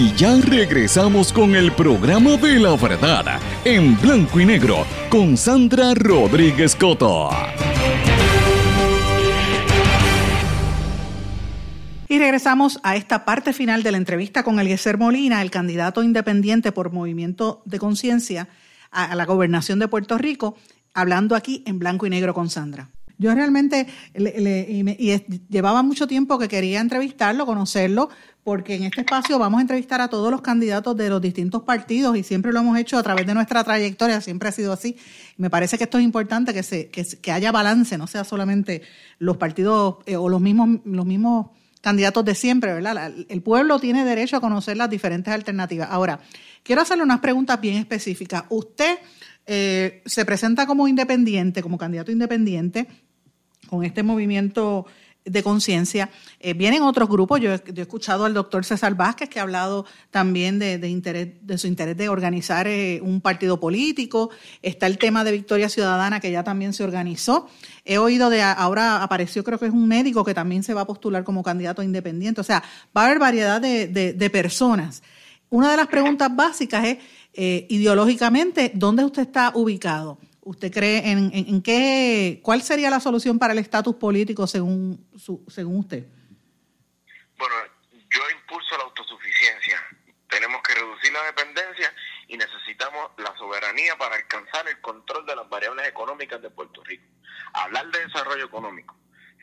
Y 0.00 0.14
ya 0.14 0.36
regresamos 0.40 1.32
con 1.32 1.56
el 1.56 1.72
programa 1.72 2.36
de 2.36 2.60
la 2.60 2.76
verdad 2.76 3.40
en 3.64 4.00
blanco 4.00 4.38
y 4.38 4.46
negro 4.46 4.86
con 5.10 5.36
Sandra 5.36 5.92
Rodríguez 5.92 6.76
Coto. 6.76 7.30
Y 12.08 12.16
regresamos 12.16 12.78
a 12.84 12.94
esta 12.94 13.24
parte 13.24 13.52
final 13.52 13.82
de 13.82 13.90
la 13.90 13.98
entrevista 13.98 14.44
con 14.44 14.60
Eliezer 14.60 14.98
Molina, 14.98 15.42
el 15.42 15.50
candidato 15.50 16.04
independiente 16.04 16.70
por 16.70 16.92
Movimiento 16.92 17.62
de 17.64 17.80
Conciencia 17.80 18.46
a 18.92 19.16
la 19.16 19.24
gobernación 19.24 19.80
de 19.80 19.88
Puerto 19.88 20.16
Rico, 20.16 20.56
hablando 20.94 21.34
aquí 21.34 21.64
en 21.66 21.80
blanco 21.80 22.06
y 22.06 22.10
negro 22.10 22.34
con 22.34 22.50
Sandra. 22.50 22.88
Yo 23.18 23.34
realmente 23.34 23.86
llevaba 25.48 25.82
mucho 25.82 26.06
tiempo 26.06 26.38
que 26.38 26.48
quería 26.48 26.80
entrevistarlo, 26.80 27.46
conocerlo, 27.46 28.08
porque 28.44 28.76
en 28.76 28.84
este 28.84 29.00
espacio 29.00 29.38
vamos 29.38 29.58
a 29.58 29.62
entrevistar 29.62 30.00
a 30.00 30.08
todos 30.08 30.30
los 30.30 30.40
candidatos 30.40 30.96
de 30.96 31.10
los 31.10 31.20
distintos 31.20 31.64
partidos 31.64 32.16
y 32.16 32.22
siempre 32.22 32.52
lo 32.52 32.60
hemos 32.60 32.78
hecho 32.78 32.96
a 32.96 33.02
través 33.02 33.26
de 33.26 33.34
nuestra 33.34 33.64
trayectoria, 33.64 34.20
siempre 34.20 34.48
ha 34.48 34.52
sido 34.52 34.72
así. 34.72 34.96
Me 35.36 35.50
parece 35.50 35.76
que 35.76 35.84
esto 35.84 35.98
es 35.98 36.04
importante, 36.04 36.54
que, 36.54 36.62
se, 36.62 36.88
que, 36.88 37.32
haya 37.32 37.52
balance, 37.52 37.98
no 37.98 38.06
sea 38.06 38.24
solamente 38.24 38.82
los 39.18 39.36
partidos 39.36 39.96
eh, 40.06 40.16
o 40.16 40.28
los 40.28 40.40
mismos, 40.40 40.80
los 40.84 41.04
mismos 41.04 41.48
candidatos 41.80 42.24
de 42.24 42.34
siempre, 42.34 42.72
¿verdad? 42.72 43.12
El 43.28 43.42
pueblo 43.42 43.78
tiene 43.80 44.04
derecho 44.04 44.36
a 44.36 44.40
conocer 44.40 44.76
las 44.76 44.90
diferentes 44.90 45.32
alternativas. 45.32 45.88
Ahora, 45.90 46.20
quiero 46.62 46.82
hacerle 46.82 47.04
unas 47.04 47.20
preguntas 47.20 47.60
bien 47.60 47.76
específicas. 47.76 48.44
Usted 48.48 48.98
eh, 49.46 50.02
se 50.06 50.24
presenta 50.24 50.66
como 50.66 50.88
independiente, 50.88 51.62
como 51.62 51.78
candidato 51.78 52.12
independiente, 52.12 52.86
con 53.68 53.84
este 53.84 54.02
movimiento 54.02 54.86
de 55.30 55.42
conciencia. 55.42 56.10
Eh, 56.40 56.54
vienen 56.54 56.82
otros 56.82 57.08
grupos, 57.08 57.40
yo 57.40 57.52
he, 57.52 57.62
escuchado 57.76 58.24
al 58.24 58.34
doctor 58.34 58.64
César 58.64 58.94
Vázquez 58.94 59.28
que 59.28 59.38
ha 59.38 59.42
hablado 59.42 59.84
también 60.10 60.58
de, 60.58 60.88
interés, 60.88 61.28
de 61.42 61.58
su 61.58 61.66
interés 61.66 61.96
de 61.96 62.08
organizar 62.08 62.66
eh, 62.66 63.00
un 63.02 63.20
partido 63.20 63.60
político, 63.60 64.30
está 64.62 64.86
el 64.86 64.98
tema 64.98 65.24
de 65.24 65.32
Victoria 65.32 65.68
Ciudadana 65.68 66.20
que 66.20 66.30
ya 66.30 66.44
también 66.44 66.72
se 66.72 66.84
organizó. 66.84 67.48
He 67.84 67.98
oído 67.98 68.30
de, 68.30 68.42
ahora 68.42 69.02
apareció 69.02 69.44
creo 69.44 69.58
que 69.58 69.66
es 69.66 69.72
un 69.72 69.88
médico 69.88 70.24
que 70.24 70.34
también 70.34 70.62
se 70.62 70.74
va 70.74 70.82
a 70.82 70.86
postular 70.86 71.24
como 71.24 71.42
candidato 71.42 71.82
independiente, 71.82 72.40
o 72.40 72.44
sea, 72.44 72.62
va 72.96 73.02
a 73.02 73.06
haber 73.06 73.18
variedad 73.18 73.60
de, 73.60 74.30
personas. 74.30 75.02
Una 75.50 75.70
de 75.70 75.78
las 75.78 75.86
preguntas 75.86 76.34
básicas 76.34 76.84
es, 76.84 76.98
eh, 77.32 77.66
ideológicamente, 77.70 78.72
¿dónde 78.74 79.04
usted 79.04 79.22
está 79.22 79.52
ubicado? 79.54 80.18
¿Usted 80.48 80.72
cree 80.72 81.10
en, 81.10 81.30
en, 81.30 81.60
qué, 81.60 82.40
cuál 82.42 82.62
sería 82.62 82.88
la 82.88 83.00
solución 83.00 83.38
para 83.38 83.52
el 83.52 83.58
estatus 83.58 83.96
político 83.96 84.46
según, 84.46 85.06
su, 85.14 85.44
según 85.46 85.80
usted? 85.80 86.06
Bueno, 87.36 87.54
yo 88.08 88.20
impulso 88.30 88.78
la 88.78 88.84
autosuficiencia. 88.84 89.78
Tenemos 90.26 90.62
que 90.62 90.74
reducir 90.74 91.12
la 91.12 91.22
dependencia 91.24 91.92
y 92.28 92.38
necesitamos 92.38 93.10
la 93.18 93.36
soberanía 93.36 93.98
para 93.98 94.16
alcanzar 94.16 94.66
el 94.70 94.80
control 94.80 95.26
de 95.26 95.36
las 95.36 95.46
variables 95.50 95.86
económicas 95.86 96.40
de 96.40 96.48
Puerto 96.48 96.82
Rico. 96.82 97.04
Hablar 97.52 97.90
de 97.90 98.06
desarrollo 98.06 98.46
económico 98.46 98.96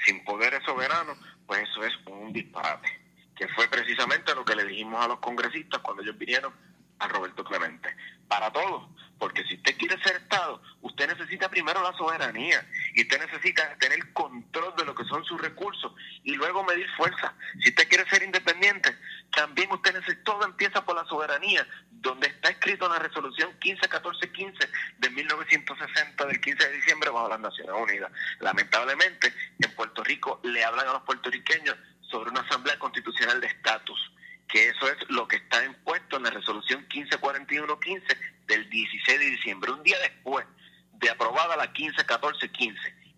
sin 0.07 0.23
poderes 0.23 0.63
soberanos, 0.63 1.19
pues 1.45 1.69
eso 1.69 1.85
es 1.85 1.93
un 2.07 2.33
disparate, 2.33 2.89
que 3.35 3.47
fue 3.49 3.67
precisamente 3.67 4.33
lo 4.33 4.43
que 4.43 4.55
le 4.55 4.65
dijimos 4.65 5.05
a 5.05 5.07
los 5.07 5.19
congresistas 5.19 5.81
cuando 5.81 6.01
ellos 6.01 6.17
vinieron 6.17 6.51
a 6.97 7.07
Roberto 7.07 7.43
Clemente. 7.43 7.95
Para 8.27 8.51
todos. 8.51 8.89
Porque 9.17 9.43
si 9.45 9.55
usted 9.55 9.77
quiere 9.77 10.01
ser 10.03 10.17
Estado, 10.17 10.61
usted 10.81 11.07
necesita 11.07 11.49
primero 11.49 11.81
la 11.81 11.93
soberanía 11.93 12.67
y 12.93 13.03
usted 13.03 13.19
necesita 13.19 13.75
tener 13.77 14.11
control 14.11 14.75
de 14.75 14.85
lo 14.85 14.93
que 14.93 15.05
son 15.05 15.23
sus 15.23 15.39
recursos 15.39 15.93
y 16.23 16.35
luego 16.35 16.63
medir 16.63 16.89
fuerza. 16.97 17.33
Si 17.63 17.69
usted 17.69 17.87
quiere 17.87 18.09
ser 18.09 18.23
independiente, 18.23 18.93
también 19.31 19.71
usted 19.71 19.93
necesita, 19.93 20.23
todo 20.25 20.45
empieza 20.45 20.83
por 20.83 20.95
la 20.95 21.05
soberanía, 21.05 21.65
donde 21.91 22.27
está 22.27 22.49
escrito 22.49 22.85
en 22.87 22.91
la 22.91 22.99
resolución 22.99 23.51
151415 23.59 24.69
de 24.97 25.09
1960 25.09 26.25
del 26.25 26.41
15 26.41 26.67
de 26.67 26.75
diciembre 26.75 27.09
bajo 27.09 27.29
las 27.29 27.39
Naciones 27.39 27.75
Unidas. 27.81 28.11
Lamentablemente, 28.39 29.33
en 29.59 29.71
Puerto 29.75 30.03
Rico 30.03 30.41
le 30.43 30.63
hablan 30.63 30.89
a 30.89 30.93
los 30.93 31.03
puertorriqueños 31.03 31.75
sobre 32.01 32.31
una 32.31 32.41
asamblea 32.41 32.77
constitucional 32.77 33.39
de 33.39 33.47
estatus 33.47 34.11
que 34.47 34.69
eso 34.69 34.87
es 34.89 34.97
lo 35.09 35.27
que 35.27 35.37
está 35.37 35.63
impuesto 35.65 36.17
en 36.17 36.23
la 36.23 36.29
resolución 36.29 36.87
1541-15 36.89 38.01
del 38.47 38.69
16 38.69 39.19
de 39.19 39.25
diciembre, 39.25 39.71
un 39.71 39.83
día 39.83 39.97
después 39.99 40.45
de 40.93 41.09
aprobada 41.09 41.57
la 41.57 41.73
1514-15. 41.73 42.75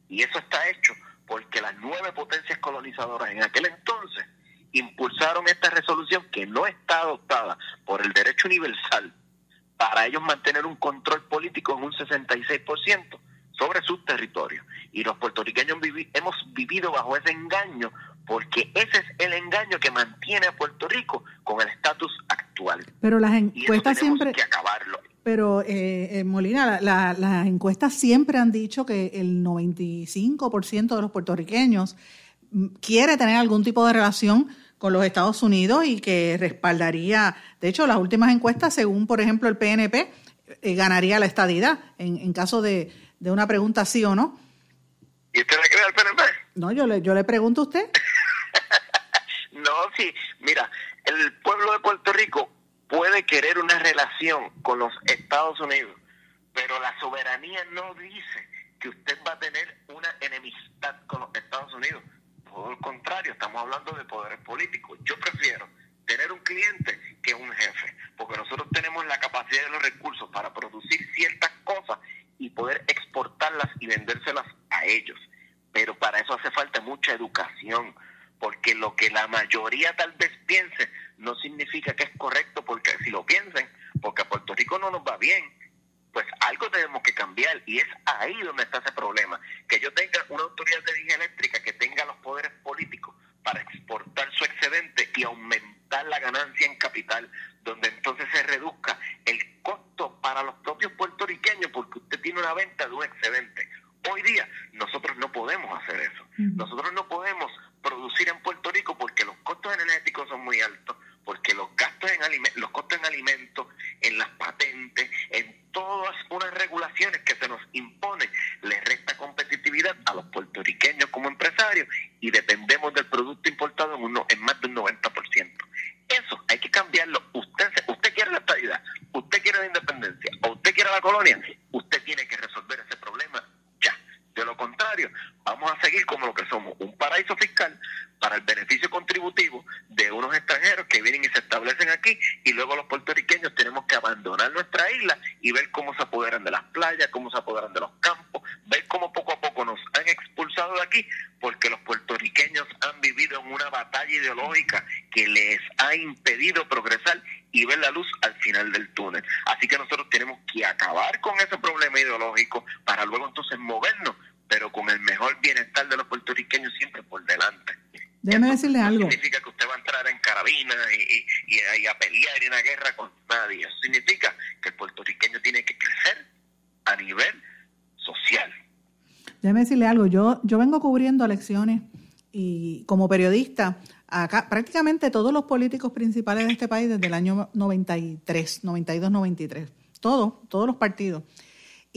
Y 0.10 0.24
eso 0.24 0.40
está 0.40 0.70
hecho 0.70 0.94
porque 1.26 1.62
las 1.62 1.76
nueve 1.78 2.12
potencias 2.14 2.58
colonizadoras 2.60 3.30
en 3.32 3.44
aquel 3.44 3.66
entonces 3.66 4.26
impulsaron 4.72 5.48
esta 5.48 5.70
resolución 5.70 6.26
que 6.32 6.46
no 6.46 6.66
está 6.66 7.00
adoptada 7.00 7.58
por 7.86 8.02
el 8.02 8.14
derecho 8.14 8.48
universal 8.48 9.14
para 9.76 10.06
ellos 10.06 10.22
mantener 10.22 10.66
un 10.66 10.76
control 10.76 11.24
político 11.26 11.78
en 11.78 11.84
un 11.84 11.92
66% 11.92 13.20
sobre 13.58 13.82
sus 13.82 14.04
territorios. 14.06 14.66
Y 14.92 15.04
los 15.04 15.18
puertorriqueños 15.18 15.78
hemos 16.14 16.36
vivido 16.54 16.92
bajo 16.92 17.18
ese 17.18 17.32
engaño 17.32 17.92
porque 18.28 18.70
ese 18.76 18.98
es 18.98 19.06
el 19.26 19.34
engaño 19.34 19.80
que 19.80 19.90
mantiene 19.90 20.48
a 20.48 20.56
Puerto 20.56 20.88
Rico 20.88 21.24
con 21.44 21.62
el 21.62 21.70
estatus 21.70 22.12
actual. 22.28 22.86
Pero 23.00 23.20
las 23.20 23.34
encuestas 23.34 23.98
siempre... 23.98 24.34
que 24.34 24.44
acabarlo. 24.44 25.00
Pero, 25.24 25.62
eh, 25.62 26.20
eh 26.20 26.24
Molina, 26.24 26.80
las 26.82 27.48
encuestas 27.48 27.94
siempre 27.94 28.38
han 28.38 28.52
dicho 28.52 28.86
que 28.86 29.12
el 29.14 29.44
95% 29.44 30.96
de 30.96 31.02
los 31.02 31.12
puertorriqueños 31.12 31.96
quiere 32.82 33.18
tener 33.18 33.38
algún 33.38 33.64
tipo 33.64 33.86
de 33.86 33.94
relación 33.94 34.48
con 34.78 34.94
los 34.94 35.04
Estados 35.06 35.42
Unidos 35.44 35.86
y 35.86 36.00
que 36.00 36.38
respaldaría, 36.40 37.36
de 37.60 37.68
hecho, 37.68 37.88
las 37.88 37.98
últimas 37.98 38.34
encuestas, 38.34 38.74
según 38.74 39.08
por 39.08 39.20
ejemplo 39.20 39.50
el 39.50 39.58
PNP, 39.58 40.12
eh, 40.62 40.76
ganaría 40.76 41.20
la 41.20 41.26
estadidad 41.26 41.80
en, 41.98 42.18
en 42.18 42.32
caso 42.32 42.62
de, 42.62 42.92
de, 43.20 43.32
una 43.32 43.48
pregunta 43.48 43.86
sí 43.86 44.04
o 44.06 44.16
no. 44.16 44.40
¿Y 45.34 45.42
usted 45.42 45.58
le 45.62 45.70
cree 45.70 45.84
al 45.84 45.94
PNP? 45.94 46.24
No, 46.56 46.72
yo 46.72 46.88
le, 46.88 47.02
yo 47.02 47.14
le 47.14 47.24
pregunto 47.24 47.62
a 47.62 47.64
usted. 47.66 47.90
no, 49.52 49.72
sí, 49.96 50.14
mira, 50.40 50.70
el 51.06 51.34
pueblo 51.42 51.74
de 51.74 51.80
Puerto 51.80 52.14
Rico 52.14 52.50
puede 52.88 53.26
querer 53.26 53.60
una 53.60 53.78
relación 53.80 54.50
con 54.62 54.80
los 54.80 54.94
Estados 55.06 55.60
Unidos, 55.60 55.96
pero 56.54 56.80
la 56.80 56.98
soberanía 57.00 57.64
no 57.72 57.94
dice 57.96 58.50
que 58.80 58.90
usted 58.90 59.18
va 59.28 59.34
a 59.34 59.40
tener 59.40 59.78
una 59.90 60.16
enemistad 60.22 60.96
con 61.08 61.22
los 61.22 61.30
Estados 61.34 61.74
Unidos. 61.74 62.02
Todo 62.46 62.72
lo 62.72 62.78
contrario, 62.80 63.34
estamos 63.34 63.62
hablando 63.62 63.92
de 63.92 64.06
poderes 64.06 64.40
políticos. 64.40 64.98
Yo 65.04 65.20
prefiero 65.20 65.68
tener 66.06 66.32
un 66.32 66.40
cliente 66.40 67.20
que 67.22 67.34
un 67.34 67.52
jefe, 67.52 67.96
porque 68.16 68.38
nosotros 68.38 68.68
tenemos 68.72 69.06
la 69.06 69.20
capacidad 69.20 69.64
de 69.66 69.70
los 69.72 69.84
recursos 69.84 70.30
para 70.32 70.54
producir 70.54 71.06
ciertas 71.14 71.52
cosas 71.64 72.00
y 72.40 72.50
poder 72.50 72.84
exportarlas 72.88 73.70
y 73.80 73.88
vendérselas 73.88 74.46
a 74.70 74.86
ellos. 74.86 75.20
Pero 75.72 75.98
para 75.98 76.20
eso 76.20 76.34
hace 76.34 76.52
falta 76.52 76.82
mucha 76.82 77.14
educación, 77.14 77.96
porque 78.40 78.76
lo 78.76 78.96
que 78.96 79.10
la 79.10 79.28
mayoría 79.28 79.96
tal 79.96 80.12
vez 80.14 80.32
piense 80.46 80.90
no 81.18 81.36
significa 81.36 81.96
que 81.96 82.04
es 82.04 82.12
correcto, 82.18 82.64
porque 82.64 82.92
si 83.04 83.10
lo 83.10 83.26
piensen, 83.26 83.68
porque 84.02 84.22
a 84.22 84.30
Puerto 84.30 84.54
Rico 84.56 84.78
no 84.78 84.92
nos 84.92 85.02
va 85.02 85.18
bien, 85.18 85.44
pues 86.14 86.26
algo 86.42 86.70
tenemos 86.72 87.02
que 87.04 87.14
cambiar 87.14 87.62
y 87.66 87.80
es 87.80 87.88
ahí 88.06 88.40
donde 88.42 88.64
está 88.64 88.80
ese 88.80 88.92
problema, 88.92 89.40
que 89.68 89.80
yo 89.80 89.94
tenga 89.94 90.26
una 90.30 90.44
autoridad 90.44 90.84
de 90.84 90.92
energía 90.92 91.16
eléctrica 91.16 91.62
que 91.62 91.74
tenga 91.74 92.06
los 92.06 92.16
poderes 92.18 92.52
políticos 92.64 93.16
para 93.48 93.62
exportar 93.62 94.30
su 94.34 94.44
excedente 94.44 95.10
y 95.16 95.24
aumentar 95.24 96.06
la 96.08 96.20
ganancia 96.20 96.68
en 96.68 96.76
capital, 96.76 97.32
donde 97.64 97.88
entonces 97.88 98.28
se 98.34 98.44
reduzca 98.44 99.00
el 99.24 99.62
costo 99.62 100.20
para 100.20 100.44
los 100.44 100.56
propios 100.56 100.92
puertorriqueños 100.98 101.72
porque 101.72 102.00
usted 102.00 102.20
tiene 102.20 102.42
una 102.42 102.54
venta 102.54 102.86
de 102.86 102.94
un 102.94 103.06
excedente. 103.06 103.70
Hoy 104.12 104.22
día 104.22 104.50
nosotros 104.74 105.16
no 105.16 105.32
podemos 105.32 105.82
hacer 105.82 106.12
eso. 106.12 106.26
Nosotros 106.38 106.92
no 106.92 107.08
podemos 107.08 107.50
producir 107.82 108.28
en 108.28 108.42
Puerto 108.42 108.70
Rico 108.70 108.98
porque 108.98 109.24
los 109.24 109.38
costos 109.38 109.74
energéticos 109.76 110.28
son 110.28 110.42
muy 110.42 110.60
altos, 110.60 110.98
porque 111.24 111.54
los 111.54 111.74
gastos 111.78 112.12
en 112.12 112.62
los 112.62 112.70
costos 112.72 113.00
en 113.00 113.06
alimentos, 113.06 113.68
en 114.02 114.18
las 114.18 114.28
patentes, 114.32 115.10
en 115.30 115.72
todas 115.72 116.16
unas 116.30 116.52
regulaciones 116.56 117.22
que 117.22 117.36
se 117.36 117.48
nos 117.48 117.62
imponen, 117.74 118.30
le 118.64 118.82
resta 118.82 119.16
competitividad 119.18 119.96
a 120.06 120.16
los 120.16 120.26
puertorriqueños 120.26 121.10
como 121.12 121.28
empresarios 121.28 121.88
y 122.20 122.32
dependemos 122.32 122.94
del 122.94 123.06
producto 123.06 123.50
importado 123.50 123.96
en, 123.96 124.04
uno, 124.04 124.26
en 124.30 124.42
más 124.42 124.60
de 124.62 124.68
un 124.68 124.76
90%. 124.76 125.52
Eso 126.10 126.44
hay 126.48 126.58
que 126.60 126.72
cambiarlo. 126.72 127.22
Usted, 127.34 127.72
usted 127.88 128.14
quiere 128.14 128.32
la 128.32 128.40
estabilidad, 128.40 128.82
usted 129.12 129.42
quiere 129.42 129.60
la 129.60 129.66
independencia 129.68 130.32
o 130.44 130.54
usted 130.54 130.74
quiere 130.74 130.90
la 130.90 131.02
colonia, 131.02 131.40
usted 131.72 132.04
tiene 132.04 132.28
que 132.28 132.38
resolver 132.38 132.80
ese 132.80 132.98
problema 132.98 133.44
ya. 133.82 133.96
De 134.34 134.46
lo 134.46 134.56
contrario, 134.56 135.12
vamos 135.44 135.72
a 135.72 135.82
seguir 135.82 136.06
como 136.06 136.28
lo 136.28 136.34
que 136.34 136.48
somos, 136.48 136.74
un 136.80 136.98
paraíso 136.98 137.36
fiscal 137.36 137.80
para 138.20 138.36
el 138.36 138.42
beneficio 138.42 138.90
contributivo 138.90 139.66
de 139.90 140.12
unos 140.12 140.36
extranjeros 140.36 140.88
que 140.88 141.02
vienen 141.02 141.24
y 141.24 141.30
se 141.30 141.40
establecen 141.40 141.90
aquí 141.90 142.18
y 142.44 142.54
luego 142.54 142.76
los 142.76 142.86
puertorriqueños 142.86 143.54
tenemos 143.56 143.86
que 143.86 143.96
abandonar 143.96 144.52
nuestra 144.52 144.87
isla 144.98 145.18
y 145.42 145.52
ver 145.52 145.72
cómo 145.72 145.94
se 145.96 146.04
apoderan 146.04 146.44
de 146.44 146.52
las 146.52 146.64
playas, 146.66 147.08
cómo 147.10 147.30
se 147.30 147.38
apoderan 147.38 147.74
de 147.74 147.80
los 147.80 147.92
campos, 148.00 148.42
ver 148.66 148.86
cómo 148.88 149.12
poco 149.14 149.34
a 149.34 149.42
poco 149.42 149.66
nos 149.66 149.80
han 149.94 150.08
expulsado 150.08 150.74
de 150.76 150.82
aquí 150.82 151.08
porque 151.40 151.70
los 151.70 151.80
puertorriqueños 151.82 152.68
han 152.82 153.00
vivido 153.02 153.40
en 153.40 153.52
una 153.52 153.70
batalla 153.70 154.12
ideológica 154.12 154.86
que 155.12 155.28
les 155.28 155.60
ha 155.78 155.96
impedido 155.96 156.68
progresar 156.68 157.22
y 157.52 157.66
ver 157.66 157.80
la 157.80 157.92
luz 157.92 158.08
al 158.22 158.36
final 158.36 158.72
del 158.72 158.94
túnel. 158.94 159.24
Así 159.46 159.68
que 159.68 159.78
nosotros 159.78 160.08
tenemos 160.10 160.40
que 160.52 160.66
acabar 160.66 161.20
con 161.22 161.36
ese 161.40 161.58
problema 161.58 162.00
ideológico 162.00 162.66
para 162.86 163.06
luego 163.06 163.28
entonces 163.28 163.58
movernos 163.60 164.16
pero 164.48 164.72
con 164.72 164.90
el 164.90 165.00
mejor 165.02 165.40
bienestar 165.42 165.88
de 165.90 165.98
los 165.98 166.08
puertorriqueños 166.08 166.74
siempre 166.78 167.04
por 167.04 167.24
delante. 167.26 167.74
Déjeme 168.22 168.52
decirle 168.52 168.82
algo. 168.82 169.06
No 169.06 169.12
significa 169.12 169.40
que 169.40 169.50
usted 169.50 169.68
va 169.70 169.76
a 169.76 169.78
entrar 169.78 170.08
en 170.08 170.18
carabina 170.20 170.76
y, 170.94 171.26
y, 171.48 171.88
a 171.88 171.98
pelear 171.98 172.44
en 172.44 172.50
una 172.50 172.62
guerra 172.62 172.96
con 172.96 173.12
nadie. 173.30 173.62
Eso 173.62 173.78
significa 173.82 174.36
que 174.62 174.70
el 174.70 174.76
puertorriqueño 174.76 175.40
tiene 175.42 175.64
que 175.64 175.78
crecer 175.78 176.26
a 176.86 176.96
nivel 176.96 177.42
social. 177.96 178.54
Déjeme 179.42 179.62
decirle 179.62 179.77
algo. 179.88 180.06
Yo, 180.06 180.40
yo 180.44 180.58
vengo 180.58 180.80
cubriendo 180.80 181.26
elecciones 181.26 181.82
y 182.32 182.84
como 182.86 183.08
periodista, 183.08 183.80
acá 184.08 184.48
prácticamente 184.50 185.10
todos 185.10 185.34
los 185.34 185.46
políticos 185.46 185.92
principales 185.92 186.46
de 186.46 186.54
este 186.54 186.68
país 186.68 186.90
desde 186.90 187.08
el 187.08 187.14
año 187.14 187.50
93, 187.54 188.64
92, 188.64 189.12
93, 189.12 189.70
todos, 190.00 190.34
todos 190.50 190.68
los 190.68 190.76
partidos 190.76 191.24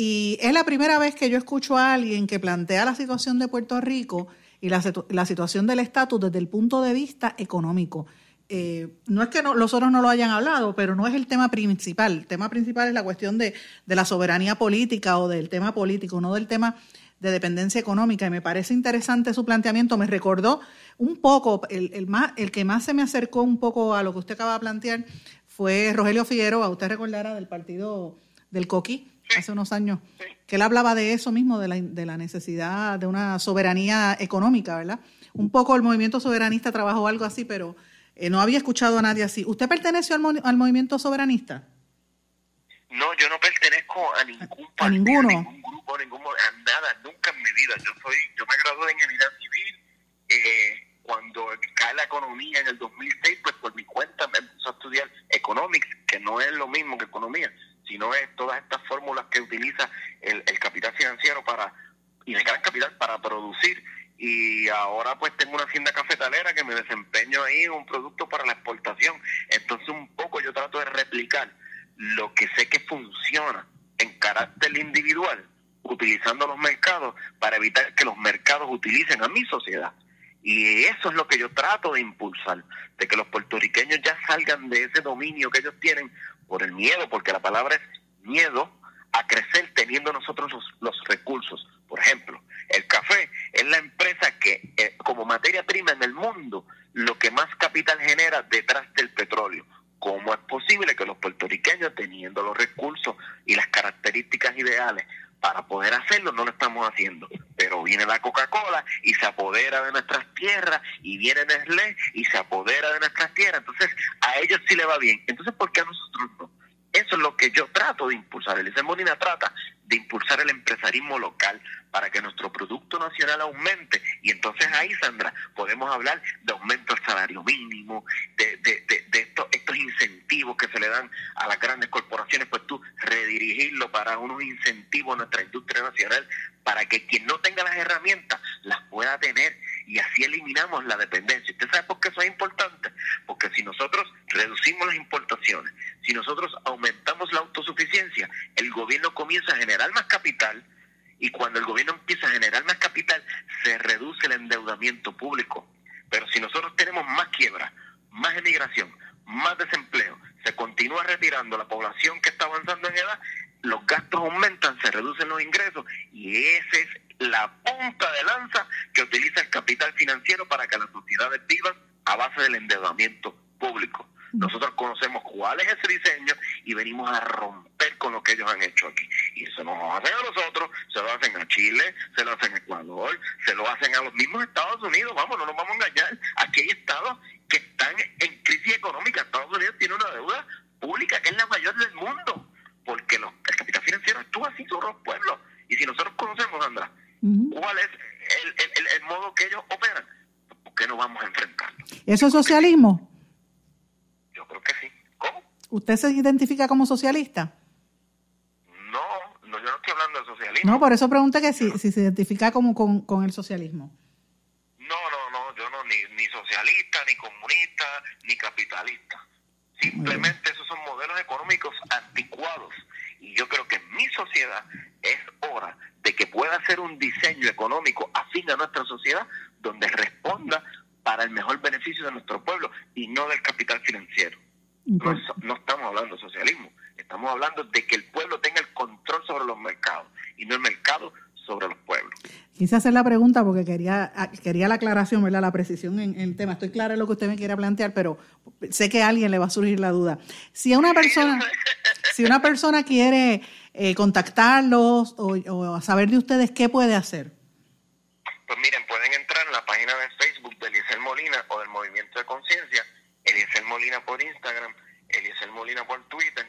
y 0.03 0.39
es 0.41 0.55
la 0.55 0.65
primera 0.65 0.99
vez 0.99 1.15
que 1.15 1.29
yo 1.29 1.37
escucho 1.37 1.77
a 1.77 1.93
alguien 1.93 2.27
que 2.27 2.41
plantea 2.41 2.87
la 2.87 2.95
situación 2.95 3.39
de 3.39 3.49
Puerto 3.49 3.83
Rico 3.83 4.29
y 4.59 4.71
la, 4.71 4.83
la 5.11 5.27
situación 5.27 5.67
del 5.67 5.79
estatus 5.79 6.19
desde 6.21 6.39
el 6.39 6.49
punto 6.49 6.81
de 6.81 6.95
vista 6.95 7.35
económico. 7.37 8.07
Eh, 8.49 8.97
no 9.07 9.23
es 9.23 9.29
que 9.29 9.43
los 9.43 9.75
otros 9.75 9.93
no 9.93 10.01
lo 10.01 10.09
hayan 10.09 10.31
hablado, 10.31 10.75
pero 10.75 10.95
no 10.95 11.07
es 11.07 11.15
el 11.15 11.27
tema 11.27 11.51
principal. 11.51 12.13
El 12.13 12.27
tema 12.27 12.49
principal 12.49 12.89
es 12.89 12.95
la 12.95 13.03
cuestión 13.03 13.37
de, 13.37 13.53
de 13.85 13.95
la 13.95 14.07
soberanía 14.07 14.55
política 14.55 15.19
o 15.19 15.29
del 15.29 15.51
tema 15.51 15.75
político, 15.75 16.19
no 16.21 16.33
del 16.33 16.47
tema 16.47 16.77
de 17.21 17.31
dependencia 17.31 17.81
económica. 17.81 18.27
Y 18.27 18.31
me 18.31 18.43
parece 18.43 18.75
interesante 18.75 19.33
su 19.33 19.45
planteamiento. 19.45 19.97
Me 19.97 20.07
recordó 20.07 20.61
un 20.99 21.17
poco, 21.17 21.63
el, 21.71 21.93
el, 21.95 22.07
más, 22.07 22.33
el 22.37 22.51
que 22.51 22.65
más 22.65 22.85
se 22.85 22.95
me 22.95 23.03
acercó 23.03 23.43
un 23.43 23.59
poco 23.59 23.95
a 23.95 24.03
lo 24.03 24.13
que 24.13 24.19
usted 24.19 24.35
acaba 24.35 24.55
de 24.55 24.61
plantear 24.61 25.05
fue 25.47 25.93
Rogelio 25.95 26.25
Figueroa, 26.25 26.71
usted 26.71 26.89
recordará 26.89 27.35
del 27.35 27.47
partido 27.47 28.17
del 28.51 28.67
Coqui, 28.67 29.11
hace 29.37 29.53
unos 29.53 29.73
años, 29.73 29.99
que 30.47 30.57
él 30.57 30.63
hablaba 30.63 30.95
de 30.95 31.13
eso 31.13 31.33
mismo, 31.33 31.59
de 31.59 31.69
la, 31.69 31.81
de 31.81 32.07
la 32.07 32.17
necesidad 32.17 32.99
de 32.99 33.07
una 33.07 33.39
soberanía 33.39 34.17
económica, 34.19 34.79
¿verdad? 34.79 35.01
Un 35.35 35.51
poco 35.51 35.77
el 35.77 35.83
movimiento 35.83 36.19
soberanista 36.19 36.73
trabajó 36.73 37.07
algo 37.07 37.27
así, 37.27 37.45
pero 37.45 37.77
eh, 38.17 38.31
no 38.31 38.41
había 38.41 38.57
escuchado 38.59 38.99
a 38.99 39.03
nadie 39.03 39.23
así. 39.23 39.45
¿Usted 39.47 39.69
perteneció 39.69 40.17
al, 40.17 40.41
al 40.43 40.57
movimiento 40.57 40.99
soberanista? 40.99 41.65
No, 42.91 43.15
yo 43.15 43.29
no 43.29 43.39
pertenezco 43.39 44.15
a 44.17 44.25
ningún 44.25 44.75
partido, 44.75 44.79
a 44.79 44.91
ninguno. 44.91 45.29
ningún 45.29 45.63
grupo, 45.63 45.99
ningún, 45.99 46.21
a 46.21 46.51
nada, 46.65 47.01
nunca 47.05 47.31
en 47.31 47.43
mi 47.43 47.53
vida. 47.53 47.75
Yo 47.79 47.93
soy, 48.03 48.17
yo 48.37 48.45
me 48.47 48.57
gradué 48.57 48.87
de 48.87 48.93
ingeniería 48.93 49.31
civil. 49.39 49.85
Eh, 50.29 50.87
cuando 51.03 51.49
cae 51.75 51.95
la 51.95 52.05
economía 52.05 52.61
en 52.61 52.69
el 52.69 52.79
2006, 52.79 53.39
pues 53.43 53.55
por 53.57 53.75
mi 53.75 53.85
cuenta 53.85 54.29
me 54.29 54.39
empecé 54.39 54.69
a 54.69 54.73
estudiar 54.73 55.11
economics, 55.31 55.89
que 56.07 56.21
no 56.21 56.41
es 56.41 56.53
lo 56.53 56.69
mismo 56.69 56.97
que 56.99 57.05
economía 57.05 57.51
sino 57.91 58.15
es 58.15 58.35
todas 58.37 58.63
estas 58.63 58.81
fórmulas 58.87 59.27
que 59.31 59.41
utiliza 59.41 59.91
el, 60.23 60.43
capital 60.59 60.93
financiero 60.95 61.43
para 61.45 61.73
y 62.25 62.35
el 62.35 62.45
gran 62.45 62.61
capital 62.61 62.97
para 62.97 63.21
producir 63.21 63.83
y 64.17 64.69
ahora 64.69 65.19
pues 65.19 65.37
tengo 65.37 65.55
una 65.55 65.65
hacienda 65.65 65.93
cafetalera 65.93 66.53
que 66.55 66.63
me 66.63 66.75
desempeño 66.75 67.43
ahí 67.43 67.63
en 67.65 67.73
un 67.73 67.87
producto 67.87 68.29
para 68.29 68.47
la 68.47 68.53
exportación 68.53 69.21
entonces 69.49 69.89
un 69.89 70.07
poco 70.15 70.41
yo 70.41 70.53
trato 70.53 70.79
de 70.79 70.85
replicar 70.85 71.51
lo 72.01 72.33
que 72.33 72.49
sé 72.57 72.67
que 72.67 72.81
funciona 72.81 73.67
en 73.99 74.19
carácter 74.19 74.77
individual, 74.79 75.45
utilizando 75.83 76.47
los 76.47 76.57
mercados 76.57 77.15
para 77.39 77.57
evitar 77.57 77.95
que 77.95 78.07
los 78.07 78.17
mercados 78.17 78.69
utilicen 78.71 79.23
a 79.23 79.29
mi 79.29 79.45
sociedad. 79.45 79.93
Y 80.43 80.85
eso 80.85 81.11
es 81.11 81.15
lo 81.15 81.29
que 81.29 81.39
yo 81.39 81.51
trato 81.51 81.93
de 81.93 82.01
impulsar, 82.01 82.65
de 82.97 83.07
que 83.07 83.17
los 83.19 83.27
puertorriqueños 83.27 84.01
ya 84.03 84.17
salgan 84.27 84.71
de 84.71 84.85
ese 84.85 85.03
dominio 85.03 85.51
que 85.51 85.59
ellos 85.59 85.75
tienen 85.79 86.11
por 86.49 86.63
el 86.63 86.73
miedo, 86.73 87.07
porque 87.11 87.33
la 87.33 87.43
palabra 87.43 87.75
es 87.75 87.83
miedo 88.23 88.73
a 89.13 89.27
crecer 89.27 89.71
teniendo 89.75 90.11
nosotros 90.11 90.51
los, 90.81 91.05
recursos. 91.07 91.69
Por 91.87 92.01
ejemplo, 92.01 92.43
el 92.71 92.87
café 92.87 93.29
es 93.53 93.67
la 93.67 93.77
empresa 93.77 94.39
que 94.39 94.73
eh, 94.79 94.97
como 95.05 95.27
materia 95.27 95.67
prima 95.67 95.93
en 95.93 96.03
el 96.03 96.15
mundo 96.15 96.65
lo 96.95 97.19
que 97.19 97.31
más 97.31 97.55
capital 97.57 97.99
genera 98.01 98.41
detrás 98.41 98.91
del 98.95 99.11
petróleo. 99.11 99.67
¿Cómo 100.01 100.33
es 100.33 100.41
posible 100.41 100.97
que 100.97 101.05
los 101.05 101.19
puertorriqueños, 101.19 101.95
teniendo 101.95 102.43
los 102.43 102.57
recursos 102.57 103.15
y 103.45 103.55
las 103.55 103.67
características 103.69 104.57
ideales 104.57 105.07
para 105.41 105.67
poder 105.67 105.93
hacerlo, 105.95 106.33
no 106.33 106.45
lo 106.45 106.51
estamos 106.51 106.89
haciendo? 106.89 107.29
Pero 107.55 107.83
viene 107.83 108.07
la 108.07 108.19
Coca-Cola 108.19 108.83
y 109.03 109.13
se 109.13 109.27
apodera 109.27 109.83
de 109.83 109.93
nuestras 109.93 110.25
tierras, 110.35 110.81
y 111.03 111.19
viene 111.19 111.45
Nestlé 111.45 111.97
y 112.15 112.25
se 112.25 112.39
apodera 112.39 112.93
de 112.95 113.01
nuestras 113.01 113.33
tierras. 113.35 113.61
Entonces, 113.61 113.91
a 114.23 114.39
ellos 114.39 114.59
sí 114.67 114.75
le 114.75 114.87
va 114.87 114.97
bien. 114.97 115.23
Entonces, 115.27 115.55
¿por 115.55 115.71
qué 115.71 115.83
a 115.83 115.85
nosotros 115.85 116.31
no? 116.39 116.51
Eso 116.93 117.15
es 117.17 117.19
lo 117.19 117.37
que 117.37 117.51
yo 117.51 117.67
trato 117.67 118.09
de 118.09 118.15
impulsar. 118.15 118.59
Elisa 118.59 118.83
Molina 118.83 119.17
trata 119.17 119.53
de 119.91 119.97
impulsar 119.97 120.41
el 120.41 120.51
empresarismo 120.51 121.19
local 121.19 121.61
para 121.91 122.11
que 122.11 122.23
nuestro 122.23 122.53
producto 122.53 122.97
nacional 122.97 123.41
aumente. 123.41 124.01
Y 124.23 124.31
entonces 124.31 124.69
ahí, 124.73 124.95
Sandra, 124.95 125.35
podemos 125.57 125.93
hablar 125.93 126.23
de 126.43 126.53
aumento 126.53 126.95
del 126.95 127.05
salario 127.05 127.43
mínimo, 127.43 128.05
de, 128.37 128.57
de, 128.59 128.85
de, 129.09 129.19
estos, 129.19 129.49
estos 129.51 129.77
incentivos 129.77 130.57
que 130.57 130.69
se 130.69 130.79
le 130.79 130.89
dan 130.89 131.11
a 131.35 131.49
las 131.49 131.59
grandes 131.59 131.89
corporaciones, 131.91 132.47
pues 132.49 132.65
tú 132.69 132.81
redirigirlo 132.99 133.91
para 133.91 134.17
unos 134.19 134.41
incentivos 134.43 135.15
a 135.15 135.19
nuestra 135.19 135.43
industria 135.43 135.83
nacional 135.83 136.29
para 136.63 136.85
que 136.85 137.05
quien 137.07 137.27
no 137.27 137.41
tenga 137.41 137.65
las 137.65 137.75
herramientas 137.75 138.41
las 138.63 138.81
pueda 138.83 139.19
tener 139.19 139.59
y 139.87 139.99
así 139.99 140.23
eliminamos 140.23 140.85
la 140.85 140.97
dependencia. 140.97 141.53
¿Usted 141.53 141.69
sabe 141.73 141.87
por 141.89 141.99
qué 141.99 142.11
eso 142.11 142.21
es 142.21 142.29
importante? 142.29 142.93
Porque 143.27 143.51
si 143.51 143.63
nosotros 143.63 144.07
reducimos 144.29 144.87
las 144.87 144.95
importaciones, 144.95 145.73
si 146.03 146.13
nosotros 146.13 146.55
aumentamos 146.65 147.33
la 147.33 147.41
autosuficiencia, 147.41 148.31
el 148.55 148.71
gobierno 148.71 149.13
comienza 149.15 149.53
a 149.53 149.57
generar 149.57 149.80
más 149.93 150.05
capital 150.05 150.65
y 151.19 151.31
cuando 151.31 151.59
el 151.59 151.67
gobierno 151.67 151.93
empieza 151.93 152.27
a 152.27 152.31
generar 152.31 152.65
más 152.65 152.77
capital, 152.77 153.23
se 153.63 153.77
reduce 153.79 154.27
el 154.27 154.33
endeudamiento 154.33 155.17
público. 155.17 155.67
Pero 156.09 156.27
si 156.29 156.41
nosotros 156.41 156.75
tenemos 156.77 157.07
más 157.07 157.29
quiebra, 157.29 157.73
más 158.11 158.37
emigración, 158.37 158.93
más 159.27 159.57
desempleo, 159.59 160.19
se 160.45 160.55
continúa 160.57 161.05
retirando 161.05 161.59
la 161.59 161.69
población 161.69 162.21
que 162.21 162.31
está 162.31 162.47
avanzando 162.47 162.89
en 162.89 162.97
edad, 162.97 163.21
los 163.63 163.87
gastos 163.87 164.21
aumentan, 164.21 164.81
se 164.81 164.91
reducen 164.91 165.29
los 165.29 165.43
ingresos 165.43 165.85
y 166.13 166.37
ese 166.37 166.83
es 166.83 166.89
la 167.19 167.53
punta 167.63 168.11
de 168.13 168.25
lanza 168.25 168.67
que 168.95 169.03
utiliza 169.03 169.43
el 169.43 169.51
capital 169.51 169.93
financiero 169.93 170.49
para 170.49 170.67
que 170.67 170.79
las 170.79 170.91
sociedades 170.91 171.47
vivan 171.47 171.75
a 172.07 172.17
base 172.17 172.41
del 172.43 172.55
endeudamiento 172.55 173.35
público. 173.59 174.09
Nosotros 174.33 174.71
conocemos 174.73 175.23
cuál 175.25 175.61
es 175.61 175.67
ese 175.67 175.99
diseño 175.99 176.35
y 176.65 176.75
venimos 176.75 177.11
a 177.11 177.21
romper 177.21 177.97
con 177.99 178.13
lo 178.13 178.23
que 178.23 178.33
ellos 178.33 178.51
han 178.51 178.63
hecho 178.63 178.89
aquí. 178.89 179.09
Y 179.35 179.45
eso 179.45 179.65
nos 179.65 179.77
lo 179.77 179.93
hacen 179.93 180.13
a 180.15 180.23
nosotros, 180.23 180.71
se 180.93 181.03
lo 181.03 181.13
hacen 181.13 181.37
a 181.37 181.49
Chile, 181.49 181.95
se 182.17 182.25
lo 182.25 182.33
hacen 182.33 182.55
a 182.55 182.59
Ecuador, 182.59 183.21
se 183.45 183.55
lo 183.55 183.69
hacen 183.69 183.95
a 183.95 184.03
los 184.03 184.15
mismos 184.15 184.45
Estados 184.45 184.83
Unidos. 184.83 185.13
Vamos, 185.15 185.39
no 185.39 185.47
nos 185.47 185.57
vamos 185.57 185.73
a 185.73 185.75
engañar. 185.75 186.19
Aquí 186.37 186.61
hay 186.61 186.69
estados 186.69 187.19
que 187.49 187.57
están 187.59 187.95
en 188.21 188.43
crisis 188.43 188.77
económica. 188.77 189.23
Estados 189.23 189.57
Unidos 189.57 189.75
tiene 189.79 189.95
una 189.95 190.11
deuda 190.11 190.47
pública 190.81 191.21
que 191.21 191.31
es 191.31 191.37
la 191.37 191.47
mayor 191.47 191.77
del 191.77 191.95
mundo, 191.95 192.51
porque 192.85 193.19
los, 193.19 193.33
el 193.49 193.57
capital 193.57 193.83
financiero 193.83 194.21
actúa 194.21 194.49
así 194.49 194.65
sobre 194.67 194.89
los 194.89 194.97
pueblos. 195.03 195.39
Y 195.69 195.77
si 195.77 195.85
nosotros 195.85 196.15
conocemos, 196.17 196.67
Andrés, 196.67 196.89
cuál 197.53 197.79
es 197.79 197.89
el, 198.97 199.03
modo 199.05 199.35
que 199.35 199.45
ellos 199.45 199.63
operan, 199.69 200.05
¿por 200.63 200.75
qué 200.75 200.87
no 200.87 200.97
vamos 200.97 201.23
a 201.23 201.27
enfrentarlo? 201.27 201.85
¿Eso 202.07 202.27
es 202.27 202.33
socialismo? 202.33 203.10
Yo 204.51 204.61
creo 204.61 204.63
que 204.63 204.73
sí. 204.81 204.93
¿Cómo? 205.19 205.43
¿Usted 205.71 205.97
se 205.97 206.11
identifica 206.11 206.67
como 206.67 206.87
socialista? 206.87 207.55
No, 208.91 209.49
no 209.49 209.59
yo 209.59 209.65
no 209.65 209.77
estoy 209.77 209.93
hablando 209.93 210.21
de 210.21 210.27
socialismo. 210.27 210.71
No, 210.73 210.81
por 210.81 210.93
eso 210.93 211.09
pregunté 211.09 211.41
que 211.41 211.53
si, 211.53 211.71
si 211.79 211.93
se 211.93 212.01
identifica 212.01 212.51
como 212.51 212.75
con, 212.75 213.25
el 213.25 213.33
socialismo. 213.33 213.97
No, 214.79 214.87
no, 215.11 215.31
no, 215.31 215.57
yo 215.57 215.71
no, 215.71 215.85
ni, 215.85 215.97
ni 216.17 216.25
socialista, 216.27 216.99
ni 217.07 217.15
comunista, 217.15 217.85
ni 218.25 218.37
capitalista. 218.37 219.27
Simplemente 219.81 220.51
esos 220.51 220.67
son 220.67 220.79
modelos 220.85 221.19
económicos 221.21 221.75
anticuados. 221.91 222.75
Y 223.21 223.35
yo 223.35 223.49
creo 223.49 223.67
que 223.69 223.77
en 223.77 223.95
mi 223.95 224.07
sociedad 224.09 224.65
es 225.03 225.19
hora 225.49 225.77
de 226.03 226.15
que 226.15 226.27
pueda 226.27 226.65
ser 226.67 226.81
un 226.81 226.99
diseño 226.99 227.49
económico 227.49 228.11
afín 228.13 228.51
a 228.51 228.57
nuestra 228.57 228.85
sociedad 228.85 229.27
donde 229.61 229.87
responda 229.89 230.65
para 231.11 231.25
el 231.25 231.31
mejor 231.31 231.61
beneficio 231.61 232.05
de 232.05 232.13
nuestro 232.13 232.45
pueblo 232.45 232.71
y 232.95 233.09
no 233.09 233.27
del 233.27 233.43
capital 233.43 233.81
financiero. 233.81 234.39
No, 234.87 235.13
no, 235.43 235.57
estamos 235.57 235.87
hablando 235.87 236.15
de 236.15 236.21
socialismo, 236.21 236.71
estamos 236.97 237.33
hablando 237.33 237.65
de 237.65 237.85
que 237.85 237.97
el 237.97 238.05
pueblo 238.13 238.39
tenga 238.39 238.61
el 238.61 238.73
control 238.75 239.21
sobre 239.27 239.45
los 239.45 239.59
mercados 239.59 240.07
y 240.37 240.47
no 240.47 240.55
el 240.55 240.61
mercado 240.61 241.13
sobre 241.35 241.67
los 241.67 241.77
pueblos. 241.79 242.15
Quise 242.57 242.77
hacer 242.77 242.93
la 242.93 243.03
pregunta 243.03 243.45
porque 243.45 243.65
quería, 243.65 244.13
ah, 244.15 244.31
quería 244.31 244.69
la 244.69 244.77
aclaración, 244.77 245.25
¿verdad? 245.25 245.41
la 245.41 245.51
precisión 245.51 245.99
en, 245.99 246.15
el 246.21 246.37
tema. 246.37 246.53
Estoy 246.53 246.71
clara 246.71 246.95
en 246.95 247.01
lo 247.01 247.07
que 247.07 247.15
usted 247.15 247.27
me 247.27 247.37
quiere 247.37 247.57
plantear, 247.57 247.93
pero 247.93 248.17
sé 248.71 248.89
que 248.89 249.03
a 249.03 249.09
alguien 249.09 249.33
le 249.33 249.39
va 249.39 249.47
a 249.47 249.51
surgir 249.51 249.81
la 249.81 249.91
duda. 249.91 250.21
Si 250.53 250.77
una 250.77 250.95
persona, 250.95 251.41
si 252.15 252.25
una 252.25 252.41
persona 252.41 252.85
quiere 252.85 253.43
eh, 253.75 253.97
contactarlos 253.97 255.17
o, 255.19 255.81
saber 255.81 256.09
de 256.09 256.19
ustedes, 256.19 256.53
¿qué 256.53 256.69
puede 256.69 256.95
hacer? 256.95 257.33
Pues 258.47 258.59
miren, 258.61 258.87
pueden 258.87 259.13
entrar 259.13 259.45
en 259.47 259.53
la 259.53 259.65
página 259.67 259.93
de 259.95 260.09
Facebook 260.19 260.40
Molina 261.11 261.45
o 261.49 261.59
del 261.59 261.69
Movimiento 261.69 262.21
de 262.21 262.25
Conciencia, 262.25 262.87
Eliezer 263.25 263.65
Molina 263.65 264.05
por 264.05 264.23
Instagram, 264.23 264.73
Eliezer 265.09 265.51
Molina 265.51 265.85
por 265.85 266.09
Twitter, 266.09 266.47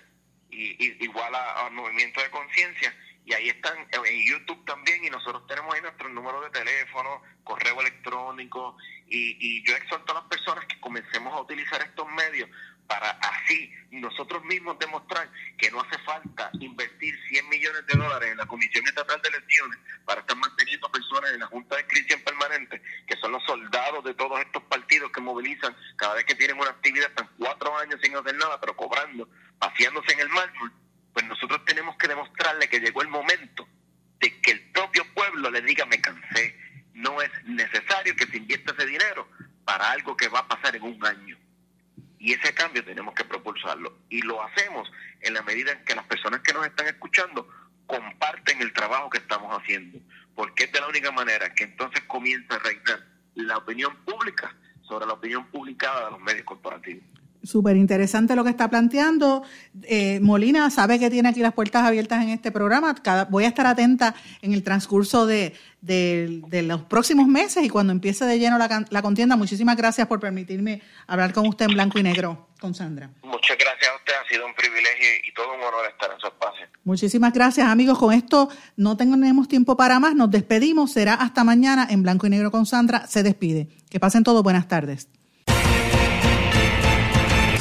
y, 0.51 1.03
igual 1.03 1.33
al 1.33 1.71
Movimiento 1.71 2.21
de 2.21 2.29
Conciencia 2.29 2.95
y 3.25 3.33
ahí 3.33 3.49
están 3.49 3.75
en 3.91 4.27
YouTube 4.27 4.63
también 4.65 5.03
y 5.03 5.09
nosotros 5.09 5.47
tenemos 5.47 5.73
ahí 5.73 5.81
nuestro 5.81 6.09
número 6.09 6.41
de 6.41 6.49
teléfono, 6.51 7.23
correo 7.43 7.81
electrónico 7.81 8.77
y, 9.07 9.35
y 9.39 9.63
yo 9.65 9.75
exhorto 9.75 10.11
a 10.11 10.21
las 10.21 10.25
personas 10.25 10.65
que 10.65 10.79
comencemos 10.79 11.33
a 11.33 11.41
utilizar 11.41 11.81
estos 11.81 12.07
medios 12.09 12.47
para 12.91 13.11
así 13.11 13.71
nosotros 13.91 14.43
mismos 14.43 14.77
demostrar 14.77 15.29
que 15.57 15.71
no 15.71 15.79
hace 15.79 15.97
falta 15.99 16.49
invertir 16.59 17.17
100 17.29 17.47
millones 17.47 17.87
de 17.87 17.97
dólares 17.97 18.31
en 18.31 18.37
la 18.37 18.45
Comisión 18.45 18.85
Estatal 18.85 19.21
de 19.21 19.29
Elecciones 19.29 19.79
para 20.03 20.19
estar 20.19 20.35
manteniendo 20.35 20.91
personas 20.91 21.31
en 21.31 21.39
la 21.39 21.47
Junta 21.47 21.75
de 21.75 21.83
Inscripción 21.83 22.19
Permanente, 22.19 22.81
que 23.07 23.15
son 23.15 23.31
los 23.31 23.41
soldados 23.45 24.03
de 24.03 24.13
todos 24.15 24.41
estos 24.41 24.63
partidos 24.63 25.09
que 25.13 25.21
movilizan 25.21 25.73
cada 25.95 26.15
vez 26.15 26.25
que 26.25 26.35
tienen 26.35 26.59
una 26.59 26.69
actividad, 26.69 27.07
están 27.07 27.29
cuatro 27.37 27.77
años 27.77 27.97
sin 28.03 28.13
hacer 28.13 28.35
nada, 28.35 28.59
pero 28.59 28.75
cobrando, 28.75 29.29
paseándose 29.57 30.11
en 30.11 30.19
el 30.19 30.29
mármol, 30.29 30.73
pues 31.13 31.25
nosotros 31.27 31.63
tenemos 31.63 31.95
que 31.97 32.09
demostrarle 32.09 32.67
que 32.67 32.81
llegó 32.81 33.03
el 33.03 33.07
momento 33.07 33.69
de 34.19 34.41
que 34.41 34.51
el 34.51 34.71
propio 34.71 35.05
pueblo 35.13 35.49
le 35.49 35.61
diga 35.61 35.85
me 35.85 36.01
cansé, 36.01 36.59
no 36.93 37.21
es 37.21 37.31
necesario 37.45 38.13
que 38.17 38.27
se 38.27 38.35
invierta 38.35 38.73
ese 38.73 38.85
dinero 38.85 39.29
para 39.63 39.91
algo 39.91 40.17
que 40.17 40.27
va 40.27 40.39
a 40.39 40.47
pasar 40.49 40.75
en 40.75 40.83
un 40.83 41.05
año 41.05 41.40
y 42.21 42.33
ese 42.33 42.53
cambio 42.53 42.85
tenemos 42.85 43.15
que 43.15 43.25
propulsarlo. 43.25 43.97
Y 44.09 44.21
lo 44.21 44.43
hacemos 44.43 44.89
en 45.21 45.33
la 45.33 45.41
medida 45.41 45.71
en 45.71 45.83
que 45.83 45.95
las 45.95 46.05
personas 46.05 46.41
que 46.41 46.53
nos 46.53 46.63
están 46.67 46.85
escuchando 46.85 47.49
comparten 47.87 48.61
el 48.61 48.71
trabajo 48.73 49.09
que 49.09 49.17
estamos 49.17 49.51
haciendo. 49.59 49.97
Porque 50.35 50.65
es 50.65 50.71
de 50.71 50.81
la 50.81 50.87
única 50.87 51.11
manera 51.11 51.51
que 51.55 51.63
entonces 51.63 52.03
comienza 52.03 52.55
a 52.55 52.59
reinar 52.59 53.03
la 53.33 53.57
opinión 53.57 53.95
pública 54.05 54.55
sobre 54.83 55.07
la 55.07 55.13
opinión 55.13 55.47
publicada 55.47 56.05
de 56.05 56.11
los 56.11 56.19
medios 56.19 56.45
corporativos. 56.45 57.03
Súper 57.43 57.75
interesante 57.75 58.35
lo 58.35 58.43
que 58.43 58.51
está 58.51 58.69
planteando. 58.69 59.43
Eh, 59.83 60.19
Molina 60.21 60.69
sabe 60.69 60.99
que 60.99 61.09
tiene 61.09 61.29
aquí 61.29 61.39
las 61.39 61.53
puertas 61.53 61.83
abiertas 61.83 62.23
en 62.23 62.29
este 62.29 62.51
programa. 62.51 62.95
voy 63.29 63.45
a 63.45 63.47
estar 63.47 63.65
atenta 63.65 64.13
en 64.41 64.53
el 64.53 64.61
transcurso 64.63 65.25
de, 65.25 65.53
los 65.81 66.81
próximos 66.83 67.27
meses 67.27 67.63
y 67.63 67.69
cuando 67.69 67.93
empiece 67.93 68.25
de 68.25 68.37
lleno 68.37 68.57
la, 68.57 69.01
contienda. 69.01 69.35
Muchísimas 69.35 69.75
gracias 69.75 70.07
por 70.07 70.19
permitirme 70.19 70.81
hablar 71.07 71.33
con 71.33 71.47
usted 71.47 71.65
en 71.65 71.73
blanco 71.73 71.97
y 71.97 72.03
negro, 72.03 72.47
con 72.59 72.75
Sandra. 72.75 73.09
Muchas 73.23 73.57
gracias 73.57 73.91
a 73.91 73.95
usted. 73.95 74.13
Ha 74.23 74.29
sido 74.29 74.45
un 74.45 74.53
privilegio 74.53 75.07
y 75.27 75.33
todo 75.33 75.47
un 75.55 75.61
honor 75.61 75.89
estar 75.89 76.11
en 76.13 76.19
su 76.19 76.27
espacio. 76.27 76.67
Muchísimas 76.83 77.33
gracias, 77.33 77.67
amigos. 77.67 77.97
Con 77.97 78.13
esto 78.13 78.49
no 78.75 78.95
tenemos 78.97 79.47
tiempo 79.47 79.75
para 79.75 79.99
más. 79.99 80.13
Nos 80.13 80.29
despedimos. 80.29 80.91
Será 80.91 81.15
hasta 81.15 81.43
mañana 81.43 81.87
en 81.89 82.03
blanco 82.03 82.27
y 82.27 82.29
negro 82.29 82.51
con 82.51 82.67
Sandra. 82.67 83.07
Se 83.07 83.23
despide. 83.23 83.67
Que 83.89 83.99
pasen 83.99 84.23
todos. 84.23 84.43
Buenas 84.43 84.67
tardes. 84.67 85.07